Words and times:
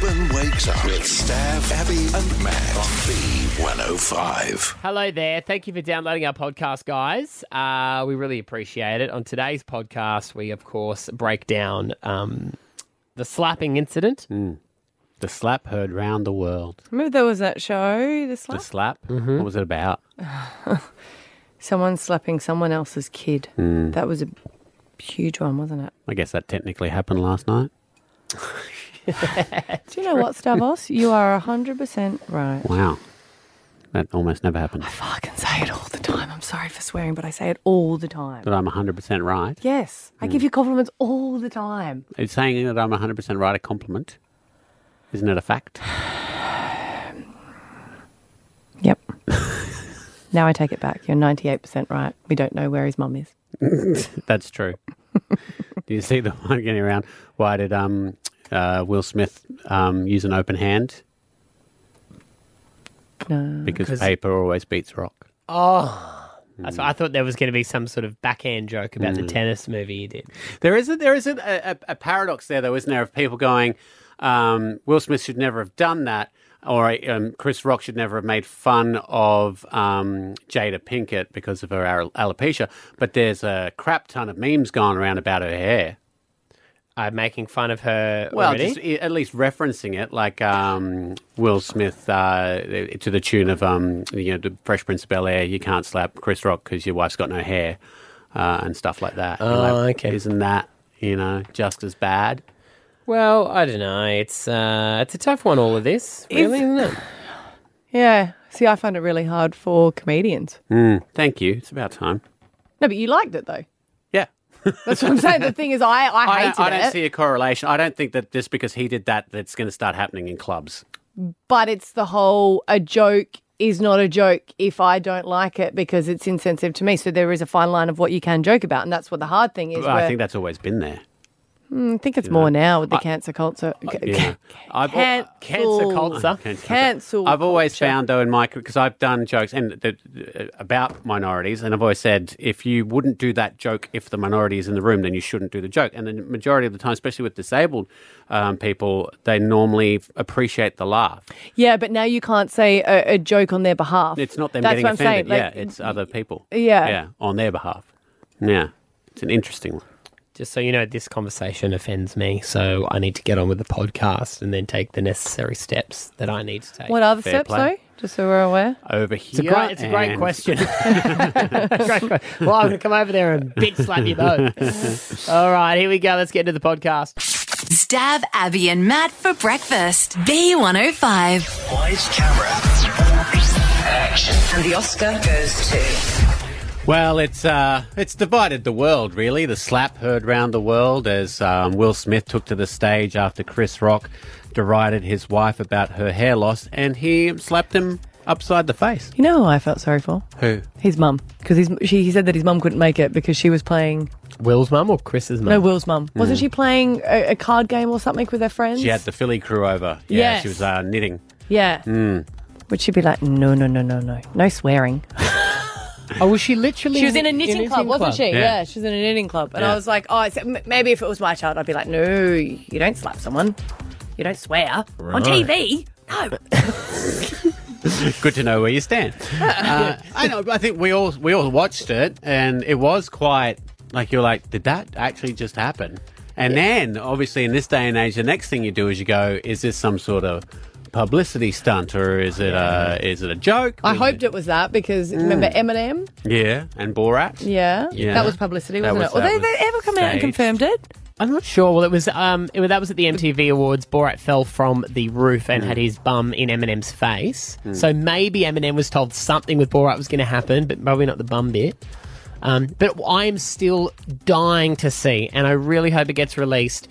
Brisbane 0.00 0.28
wakes 0.34 0.68
up 0.68 0.84
with 0.84 1.00
Stav, 1.02 1.70
Abby, 1.72 1.96
and 2.14 2.44
Matt 2.44 2.76
on 2.76 2.84
B105. 3.06 4.76
Hello 4.82 5.10
there. 5.10 5.40
Thank 5.40 5.66
you 5.66 5.72
for 5.72 5.80
downloading 5.80 6.26
our 6.26 6.34
podcast, 6.34 6.84
guys. 6.84 7.44
Uh, 7.50 8.04
we 8.06 8.14
really 8.14 8.38
appreciate 8.38 9.00
it. 9.00 9.08
On 9.10 9.24
today's 9.24 9.62
podcast, 9.62 10.34
we, 10.34 10.50
of 10.50 10.64
course, 10.64 11.08
break 11.12 11.46
down 11.46 11.94
um, 12.02 12.52
the 13.14 13.24
slapping 13.24 13.78
incident. 13.78 14.26
The 15.20 15.28
slap 15.28 15.66
heard 15.68 15.92
round 15.92 16.26
the 16.26 16.32
world. 16.32 16.82
Remember 16.90 17.10
there 17.10 17.24
was 17.24 17.38
that 17.38 17.62
show, 17.62 18.26
The 18.26 18.36
Slap? 18.36 18.58
The 18.58 18.64
slap? 18.64 18.98
What 19.06 19.44
was 19.44 19.56
it 19.56 19.62
about? 19.62 20.02
Someone 21.58 21.96
slapping 21.96 22.38
someone 22.40 22.70
else's 22.70 23.08
kid. 23.08 23.48
That 23.56 24.06
was 24.06 24.20
a 24.20 24.28
huge 24.98 25.40
one, 25.40 25.56
wasn't 25.56 25.86
it? 25.86 25.92
I 26.06 26.12
guess 26.14 26.32
that 26.32 26.48
technically 26.48 26.90
happened 26.90 27.22
last 27.22 27.46
night. 27.46 27.70
Do 29.90 30.00
you 30.00 30.02
know 30.02 30.16
what, 30.16 30.34
Stavos? 30.34 30.90
You 30.90 31.10
are 31.12 31.40
100% 31.40 32.20
right. 32.28 32.62
Wow. 32.68 32.98
That 33.92 34.12
almost 34.12 34.42
never 34.44 34.58
happened. 34.58 34.84
I 34.84 34.88
fucking 34.88 35.36
say 35.36 35.62
it 35.62 35.70
all 35.70 35.86
the 35.90 35.98
time. 35.98 36.30
I'm 36.30 36.42
sorry 36.42 36.68
for 36.68 36.82
swearing, 36.82 37.14
but 37.14 37.24
I 37.24 37.30
say 37.30 37.48
it 37.50 37.58
all 37.64 37.96
the 37.96 38.08
time. 38.08 38.42
That 38.42 38.52
I'm 38.52 38.66
100% 38.66 39.24
right. 39.24 39.56
Yes, 39.62 40.12
I 40.20 40.26
give 40.26 40.42
you 40.42 40.50
compliments 40.50 40.90
all 40.98 41.38
the 41.38 41.48
time. 41.48 42.04
It's 42.18 42.32
saying 42.32 42.66
that 42.66 42.78
I'm 42.78 42.90
100% 42.90 43.38
right 43.38 43.54
a 43.54 43.58
compliment. 43.58 44.18
Isn't 45.12 45.28
it 45.28 45.38
a 45.38 45.42
fact? 45.42 45.80
Yep. 48.82 49.00
now 50.34 50.46
I 50.46 50.52
take 50.52 50.70
it 50.70 50.80
back. 50.80 51.08
You're 51.08 51.16
98% 51.16 51.88
right. 51.88 52.14
We 52.28 52.36
don't 52.36 52.54
know 52.54 52.68
where 52.68 52.84
his 52.84 52.98
mum 52.98 53.16
is. 53.16 54.08
That's 54.26 54.50
true. 54.50 54.74
Do 55.86 55.94
you 55.94 56.02
see 56.02 56.20
the 56.20 56.30
one 56.30 56.62
getting 56.62 56.80
around? 56.82 57.06
Why 57.36 57.56
did 57.56 57.72
um, 57.72 58.18
uh, 58.52 58.84
Will 58.86 59.02
Smith 59.02 59.44
um, 59.66 60.06
use 60.06 60.24
an 60.24 60.32
open 60.32 60.56
hand? 60.56 61.02
No. 63.28 63.62
Because 63.64 63.88
'Cause- 63.88 64.00
paper 64.00 64.30
always 64.36 64.64
beats 64.64 64.96
rock. 64.96 65.28
Oh. 65.48 66.22
That's 66.58 66.78
I 66.78 66.94
thought 66.94 67.12
there 67.12 67.22
was 67.24 67.36
going 67.36 67.48
to 67.48 67.52
be 67.52 67.62
some 67.62 67.86
sort 67.86 68.04
of 68.04 68.18
backhand 68.22 68.70
joke 68.70 68.96
about 68.96 69.14
the 69.14 69.22
Mm. 69.22 69.28
tennis 69.28 69.68
movie 69.68 69.98
he 69.98 70.06
did. 70.06 70.24
There 70.60 70.74
is 70.74 70.88
a, 70.88 70.96
there 70.96 71.14
is 71.14 71.26
a, 71.26 71.36
a, 71.36 71.76
a 71.92 71.94
paradox 71.94 72.46
there, 72.48 72.62
though, 72.62 72.74
isn't 72.74 72.88
there, 72.90 73.02
of 73.02 73.12
people 73.12 73.36
going, 73.36 73.74
um, 74.20 74.80
Will 74.86 75.00
Smith 75.00 75.22
should 75.22 75.36
never 75.36 75.58
have 75.58 75.76
done 75.76 76.04
that, 76.04 76.32
or 76.66 76.96
um, 77.10 77.34
Chris 77.38 77.62
Rock 77.66 77.82
should 77.82 77.94
never 77.96 78.16
have 78.16 78.24
made 78.24 78.46
fun 78.46 78.96
of 79.06 79.66
um, 79.70 80.32
Jada 80.48 80.78
Pinkett 80.78 81.26
because 81.32 81.62
of 81.62 81.68
her 81.68 81.84
al- 81.84 82.10
alopecia. 82.12 82.70
But 82.96 83.12
there's 83.12 83.44
a 83.44 83.70
crap 83.76 84.08
ton 84.08 84.30
of 84.30 84.38
memes 84.38 84.70
going 84.70 84.96
around 84.96 85.18
about 85.18 85.42
her 85.42 85.50
hair. 85.50 85.98
I'm 86.98 87.14
making 87.14 87.46
fun 87.46 87.70
of 87.70 87.80
her 87.80 88.30
Well, 88.32 88.54
just 88.54 88.78
at 88.78 89.12
least 89.12 89.34
referencing 89.34 90.00
it, 90.00 90.12
like 90.12 90.40
um, 90.40 91.14
Will 91.36 91.60
Smith 91.60 92.08
uh, 92.08 92.60
to 93.00 93.10
the 93.10 93.20
tune 93.20 93.50
of 93.50 93.62
um, 93.62 94.04
you 94.12 94.32
know, 94.32 94.38
the 94.38 94.56
Fresh 94.64 94.86
Prince 94.86 95.02
of 95.02 95.10
Bel 95.10 95.26
Air. 95.26 95.44
You 95.44 95.58
can't 95.58 95.84
slap 95.84 96.14
Chris 96.16 96.44
Rock 96.44 96.64
because 96.64 96.86
your 96.86 96.94
wife's 96.94 97.16
got 97.16 97.28
no 97.28 97.42
hair, 97.42 97.76
uh, 98.34 98.60
and 98.62 98.74
stuff 98.76 99.02
like 99.02 99.16
that. 99.16 99.40
Oh, 99.42 99.60
like, 99.60 99.96
okay. 99.96 100.14
Isn't 100.14 100.38
that 100.38 100.70
you 101.00 101.16
know 101.16 101.42
just 101.52 101.84
as 101.84 101.94
bad? 101.94 102.42
Well, 103.04 103.46
I 103.48 103.66
don't 103.66 103.78
know. 103.78 104.06
It's 104.06 104.48
uh, 104.48 105.00
it's 105.02 105.14
a 105.14 105.18
tough 105.18 105.44
one. 105.44 105.58
All 105.58 105.76
of 105.76 105.84
this, 105.84 106.26
really, 106.30 106.58
isn't 106.58 106.78
it? 106.78 106.94
Yeah. 107.92 108.32
See, 108.50 108.66
I 108.66 108.76
find 108.76 108.96
it 108.96 109.00
really 109.00 109.24
hard 109.24 109.54
for 109.54 109.92
comedians. 109.92 110.58
Mm, 110.70 111.02
thank 111.14 111.40
you. 111.40 111.52
It's 111.52 111.70
about 111.70 111.92
time. 111.92 112.20
No, 112.80 112.88
but 112.88 112.96
you 112.96 113.06
liked 113.06 113.34
it 113.34 113.46
though. 113.46 113.64
That's 114.84 115.02
what 115.02 115.12
I'm 115.12 115.18
saying. 115.18 115.40
The 115.42 115.52
thing 115.52 115.70
is, 115.70 115.80
I, 115.82 116.06
I 116.06 116.24
I 116.24 116.38
hated 116.40 116.56
don't, 116.56 116.66
I 116.66 116.70
don't 116.70 116.88
it, 116.88 116.92
see 116.92 117.04
a 117.04 117.10
correlation. 117.10 117.68
I 117.68 117.76
don't 117.76 117.96
think 117.96 118.12
that 118.12 118.30
just 118.32 118.50
because 118.50 118.74
he 118.74 118.88
did 118.88 119.04
that, 119.06 119.26
that's 119.30 119.54
going 119.54 119.68
to 119.68 119.72
start 119.72 119.94
happening 119.96 120.28
in 120.28 120.36
clubs. 120.36 120.84
but 121.48 121.68
it's 121.68 121.92
the 121.92 122.06
whole 122.06 122.62
a 122.68 122.78
joke 122.80 123.36
is 123.58 123.80
not 123.80 123.98
a 124.00 124.06
joke 124.08 124.42
if 124.58 124.80
I 124.80 124.98
don't 124.98 125.26
like 125.26 125.58
it 125.58 125.74
because 125.74 126.08
it's 126.08 126.26
insensitive 126.26 126.74
to 126.74 126.84
me. 126.84 126.96
So 126.96 127.10
there 127.10 127.32
is 127.32 127.40
a 127.40 127.46
fine 127.46 127.72
line 127.72 127.88
of 127.88 127.98
what 127.98 128.12
you 128.12 128.20
can 128.20 128.42
joke 128.42 128.64
about, 128.64 128.82
and 128.82 128.92
that's 128.92 129.10
what 129.10 129.20
the 129.20 129.26
hard 129.26 129.54
thing 129.54 129.72
is. 129.72 129.78
Well, 129.80 129.88
I 129.90 129.94
where- 129.94 130.06
think 130.08 130.18
that's 130.18 130.34
always 130.34 130.58
been 130.58 130.80
there. 130.80 131.00
Mm, 131.72 131.96
I 131.96 131.98
think 131.98 132.16
it's 132.16 132.28
more 132.28 132.50
now 132.50 132.80
with 132.80 132.90
the 132.90 132.98
cancer 132.98 133.32
culture. 133.32 133.74
Yeah. 134.02 134.34
I've, 134.70 134.92
Cancel. 134.92 135.28
Cancer 135.40 135.94
culture. 135.94 136.38
Cancel. 136.42 136.66
Cancel 136.68 137.28
I've 137.28 137.42
always 137.42 137.72
culture. 137.72 137.84
found 137.90 138.08
though 138.08 138.20
in 138.20 138.30
my 138.30 138.46
because 138.46 138.76
I've 138.76 138.98
done 138.98 139.26
jokes 139.26 139.52
and 139.52 139.72
the, 139.72 139.96
uh, 140.38 140.46
about 140.58 141.04
minorities, 141.04 141.62
and 141.62 141.74
I've 141.74 141.82
always 141.82 141.98
said 141.98 142.36
if 142.38 142.64
you 142.64 142.84
wouldn't 142.84 143.18
do 143.18 143.32
that 143.32 143.58
joke 143.58 143.88
if 143.92 144.10
the 144.10 144.16
minority 144.16 144.58
is 144.58 144.68
in 144.68 144.74
the 144.74 144.82
room, 144.82 145.02
then 145.02 145.12
you 145.14 145.20
shouldn't 145.20 145.50
do 145.50 145.60
the 145.60 145.68
joke. 145.68 145.92
And 145.94 146.06
the 146.06 146.12
majority 146.12 146.66
of 146.66 146.72
the 146.72 146.78
time, 146.78 146.92
especially 146.92 147.24
with 147.24 147.34
disabled 147.34 147.88
um, 148.30 148.56
people, 148.56 149.10
they 149.24 149.38
normally 149.38 150.00
appreciate 150.14 150.76
the 150.76 150.86
laugh. 150.86 151.24
Yeah, 151.56 151.76
but 151.76 151.90
now 151.90 152.04
you 152.04 152.20
can't 152.20 152.50
say 152.50 152.82
a, 152.82 153.14
a 153.14 153.18
joke 153.18 153.52
on 153.52 153.64
their 153.64 153.74
behalf. 153.74 154.18
It's 154.18 154.38
not 154.38 154.52
them 154.52 154.62
That's 154.62 154.72
getting 154.80 154.84
what 154.84 154.90
I'm 154.90 154.94
offended. 154.94 155.28
saying. 155.28 155.52
yeah, 155.56 155.60
it's 155.62 155.80
other 155.80 156.06
people. 156.06 156.46
Yeah. 156.52 156.88
yeah, 156.88 157.06
on 157.20 157.36
their 157.36 157.50
behalf. 157.50 157.92
Yeah, 158.40 158.68
it's 159.10 159.22
an 159.22 159.30
interesting 159.30 159.72
one. 159.74 159.82
Just 160.36 160.52
so 160.52 160.60
you 160.60 160.70
know, 160.70 160.84
this 160.84 161.08
conversation 161.08 161.72
offends 161.72 162.14
me, 162.14 162.42
so 162.42 162.86
I 162.90 162.98
need 162.98 163.14
to 163.14 163.22
get 163.22 163.38
on 163.38 163.48
with 163.48 163.56
the 163.56 163.64
podcast 163.64 164.42
and 164.42 164.52
then 164.52 164.66
take 164.66 164.92
the 164.92 165.00
necessary 165.00 165.54
steps 165.54 166.12
that 166.18 166.28
I 166.28 166.42
need 166.42 166.62
to 166.62 166.72
take. 166.74 166.88
What 166.90 167.02
are 167.02 167.16
the 167.16 167.22
Fair 167.22 167.32
steps, 167.36 167.48
play. 167.48 167.58
though? 167.76 167.76
Just 168.02 168.16
so 168.16 168.26
we're 168.26 168.42
aware. 168.42 168.76
Over 168.90 169.14
It's 169.14 169.38
a 169.38 169.42
here, 169.42 169.52
great, 169.54 169.70
it's 169.70 169.82
a 169.82 169.88
great 169.88 170.18
question. 170.18 170.58
Great 171.86 172.02
que- 172.02 172.44
well, 172.46 172.56
I'm 172.56 172.66
going 172.66 172.70
to 172.72 172.78
come 172.78 172.92
over 172.92 173.10
there 173.10 173.32
and 173.32 173.54
bitch 173.54 173.82
slap 173.82 174.04
you 174.04 174.14
both. 174.14 175.28
All 175.30 175.50
right, 175.50 175.78
here 175.78 175.88
we 175.88 175.98
go. 175.98 176.10
Let's 176.16 176.30
get 176.32 176.40
into 176.46 176.52
the 176.52 176.60
podcast. 176.60 177.14
Stav 177.14 178.22
Abby 178.34 178.68
and 178.68 178.86
Matt 178.86 179.12
for 179.12 179.32
breakfast. 179.32 180.18
B105. 180.18 181.72
Lights, 181.72 182.14
camera, 182.14 182.46
action. 183.88 184.34
And 184.54 184.64
the 184.70 184.74
Oscar 184.74 185.12
goes 185.24 185.70
to. 185.70 186.35
Well, 186.86 187.18
it's 187.18 187.44
uh, 187.44 187.84
it's 187.96 188.14
divided 188.14 188.62
the 188.62 188.70
world 188.72 189.14
really. 189.14 189.44
The 189.44 189.56
slap 189.56 189.96
heard 189.98 190.24
round 190.24 190.54
the 190.54 190.60
world 190.60 191.08
as 191.08 191.40
um, 191.40 191.72
Will 191.72 191.94
Smith 191.94 192.26
took 192.26 192.44
to 192.44 192.54
the 192.54 192.66
stage 192.66 193.16
after 193.16 193.42
Chris 193.42 193.82
Rock 193.82 194.08
derided 194.54 195.02
his 195.02 195.28
wife 195.28 195.58
about 195.58 195.90
her 195.90 196.12
hair 196.12 196.36
loss, 196.36 196.68
and 196.72 196.96
he 196.96 197.36
slapped 197.38 197.74
him 197.74 197.98
upside 198.28 198.68
the 198.68 198.72
face. 198.74 199.10
You 199.16 199.24
know 199.24 199.38
who 199.38 199.44
I 199.44 199.58
felt 199.58 199.80
sorry 199.80 199.98
for? 200.00 200.22
Who? 200.38 200.62
His 200.78 200.96
mum. 200.96 201.18
Because 201.40 201.68
she 201.82 202.04
he 202.04 202.12
said 202.12 202.26
that 202.26 202.36
his 202.36 202.44
mum 202.44 202.60
couldn't 202.60 202.78
make 202.78 203.00
it 203.00 203.12
because 203.12 203.36
she 203.36 203.50
was 203.50 203.64
playing. 203.64 204.08
Will's 204.38 204.70
mum 204.70 204.88
or 204.88 204.98
Chris's 204.98 205.40
mum? 205.40 205.50
No, 205.50 205.60
Will's 205.60 205.88
mum. 205.88 206.08
Wasn't 206.14 206.38
she 206.38 206.48
playing 206.48 207.02
a, 207.04 207.30
a 207.32 207.36
card 207.36 207.66
game 207.66 207.90
or 207.90 207.98
something 207.98 208.28
with 208.30 208.40
her 208.40 208.48
friends? 208.48 208.80
She 208.80 208.88
had 208.88 209.00
the 209.00 209.12
Philly 209.12 209.40
crew 209.40 209.66
over. 209.66 209.98
Yeah, 210.06 210.18
Yes. 210.34 210.42
she 210.42 210.48
was 210.48 210.62
uh, 210.62 210.82
knitting. 210.82 211.18
Yeah. 211.48 211.82
Mm. 211.82 212.28
Would 212.70 212.80
she 212.80 212.92
be 212.92 213.02
like, 213.02 213.22
no, 213.22 213.54
no, 213.54 213.66
no, 213.66 213.82
no, 213.82 213.98
no, 213.98 214.20
no 214.34 214.48
swearing? 214.48 215.02
Oh, 216.20 216.28
was 216.28 216.40
she 216.40 216.54
literally? 216.54 217.00
She 217.00 217.04
was 217.06 217.16
in 217.16 217.26
a 217.26 217.32
knitting 217.32 217.56
knitting 217.56 217.70
club, 217.70 217.86
wasn't 217.86 218.14
she? 218.14 218.28
Yeah. 218.28 218.38
Yeah. 218.38 218.64
she 218.64 218.78
was 218.78 218.84
in 218.84 218.92
a 218.94 219.00
knitting 219.02 219.28
club. 219.28 219.52
And 219.54 219.62
Yeah. 219.62 219.72
I 219.72 219.74
was 219.74 219.86
like, 219.86 220.06
oh, 220.08 220.22
it's, 220.22 220.38
maybe 220.66 220.92
if 220.92 221.02
it 221.02 221.08
was 221.08 221.18
my 221.20 221.34
child, 221.34 221.58
I'd 221.58 221.66
be 221.66 221.72
like, 221.72 221.88
no, 221.88 222.32
you 222.32 222.78
don't 222.78 222.96
slap 222.96 223.16
someone. 223.16 223.54
You 224.16 224.24
don't 224.24 224.36
swear. 224.36 224.84
On 225.00 225.22
TV? 225.22 225.86
No. 226.08 226.38
Good 228.20 228.34
to 228.34 228.42
know 228.42 228.60
where 228.60 228.70
you 228.70 228.80
stand. 228.80 229.14
uh, 229.40 229.96
I 230.14 230.28
know. 230.28 230.42
I 230.50 230.58
think 230.58 230.78
we 230.80 230.92
all 230.92 231.10
we 231.12 231.32
all 231.32 231.50
watched 231.50 231.90
it, 231.90 232.18
and 232.22 232.62
it 232.64 232.76
was 232.76 233.08
quite 233.08 233.58
like 233.92 234.10
you're 234.12 234.22
like, 234.22 234.48
did 234.50 234.64
that 234.64 234.88
actually 234.96 235.32
just 235.34 235.54
happen? 235.56 235.98
And 236.36 236.54
then, 236.56 236.98
obviously, 236.98 237.44
in 237.44 237.52
this 237.52 237.66
day 237.66 237.88
and 237.88 237.96
age, 237.96 238.16
the 238.16 238.22
next 238.22 238.50
thing 238.50 238.62
you 238.62 238.70
do 238.72 238.88
is 238.88 238.98
you 238.98 239.06
go, 239.06 239.40
is 239.42 239.62
this 239.62 239.76
some 239.76 239.98
sort 239.98 240.24
of 240.24 240.42
publicity 240.96 241.52
stunt, 241.52 241.94
or 241.94 242.18
is 242.18 242.40
it 242.40 242.54
a 242.54 242.98
is 243.02 243.20
it 243.22 243.30
a 243.30 243.34
joke? 243.34 243.80
I 243.84 243.94
hoped 243.94 244.22
it 244.22 244.32
was 244.32 244.46
that 244.46 244.72
because 244.72 245.12
remember 245.12 245.48
Eminem? 245.50 246.08
Yeah, 246.24 246.64
and 246.76 246.94
Borat. 246.94 247.36
Yeah. 247.40 247.88
Yeah. 247.92 248.14
That 248.14 248.24
was 248.24 248.36
publicity, 248.36 248.80
That 248.80 248.94
wasn't 248.94 249.12
was- 249.14 249.22
it? 249.22 249.26
Or 249.26 249.28
that 249.28 249.28
they, 249.28 249.48
was 249.48 249.58
they 249.60 249.66
ever 249.66 249.80
come 249.82 249.96
out 249.98 250.02
and 250.04 250.10
staged. 250.12 250.20
confirmed 250.22 250.62
it? 250.62 250.94
I'm 251.18 251.30
not 251.30 251.44
sure. 251.44 251.72
Well, 251.72 251.84
it 251.84 251.90
was 251.90 252.08
um, 252.08 252.48
it, 252.54 252.66
that 252.68 252.80
was 252.80 252.90
at 252.90 252.96
the 252.96 253.04
MTV 253.06 253.50
Awards. 253.50 253.86
Borat 253.86 254.18
fell 254.18 254.44
from 254.44 254.84
the 254.88 255.08
roof 255.10 255.48
and 255.48 255.62
had 255.64 255.76
his 255.78 255.98
bum 255.98 256.32
in 256.34 256.48
Eminem's 256.50 256.92
face. 256.92 257.56
So 257.72 257.92
maybe 257.94 258.40
Eminem 258.40 258.74
was 258.74 258.90
told 258.90 259.14
something 259.14 259.56
with 259.58 259.70
Borat 259.70 259.96
was 259.96 260.08
going 260.08 260.18
to 260.18 260.24
happen, 260.26 260.66
but 260.66 260.82
probably 260.84 261.06
not 261.06 261.16
the 261.18 261.24
bum 261.24 261.52
bit. 261.52 261.74
Um, 262.42 262.66
but 262.78 263.00
I 263.06 263.24
am 263.24 263.38
still 263.38 263.92
dying 264.26 264.76
to 264.76 264.90
see, 264.90 265.30
and 265.32 265.46
I 265.46 265.52
really 265.52 265.90
hope 265.90 266.10
it 266.10 266.12
gets 266.12 266.36
released. 266.36 266.86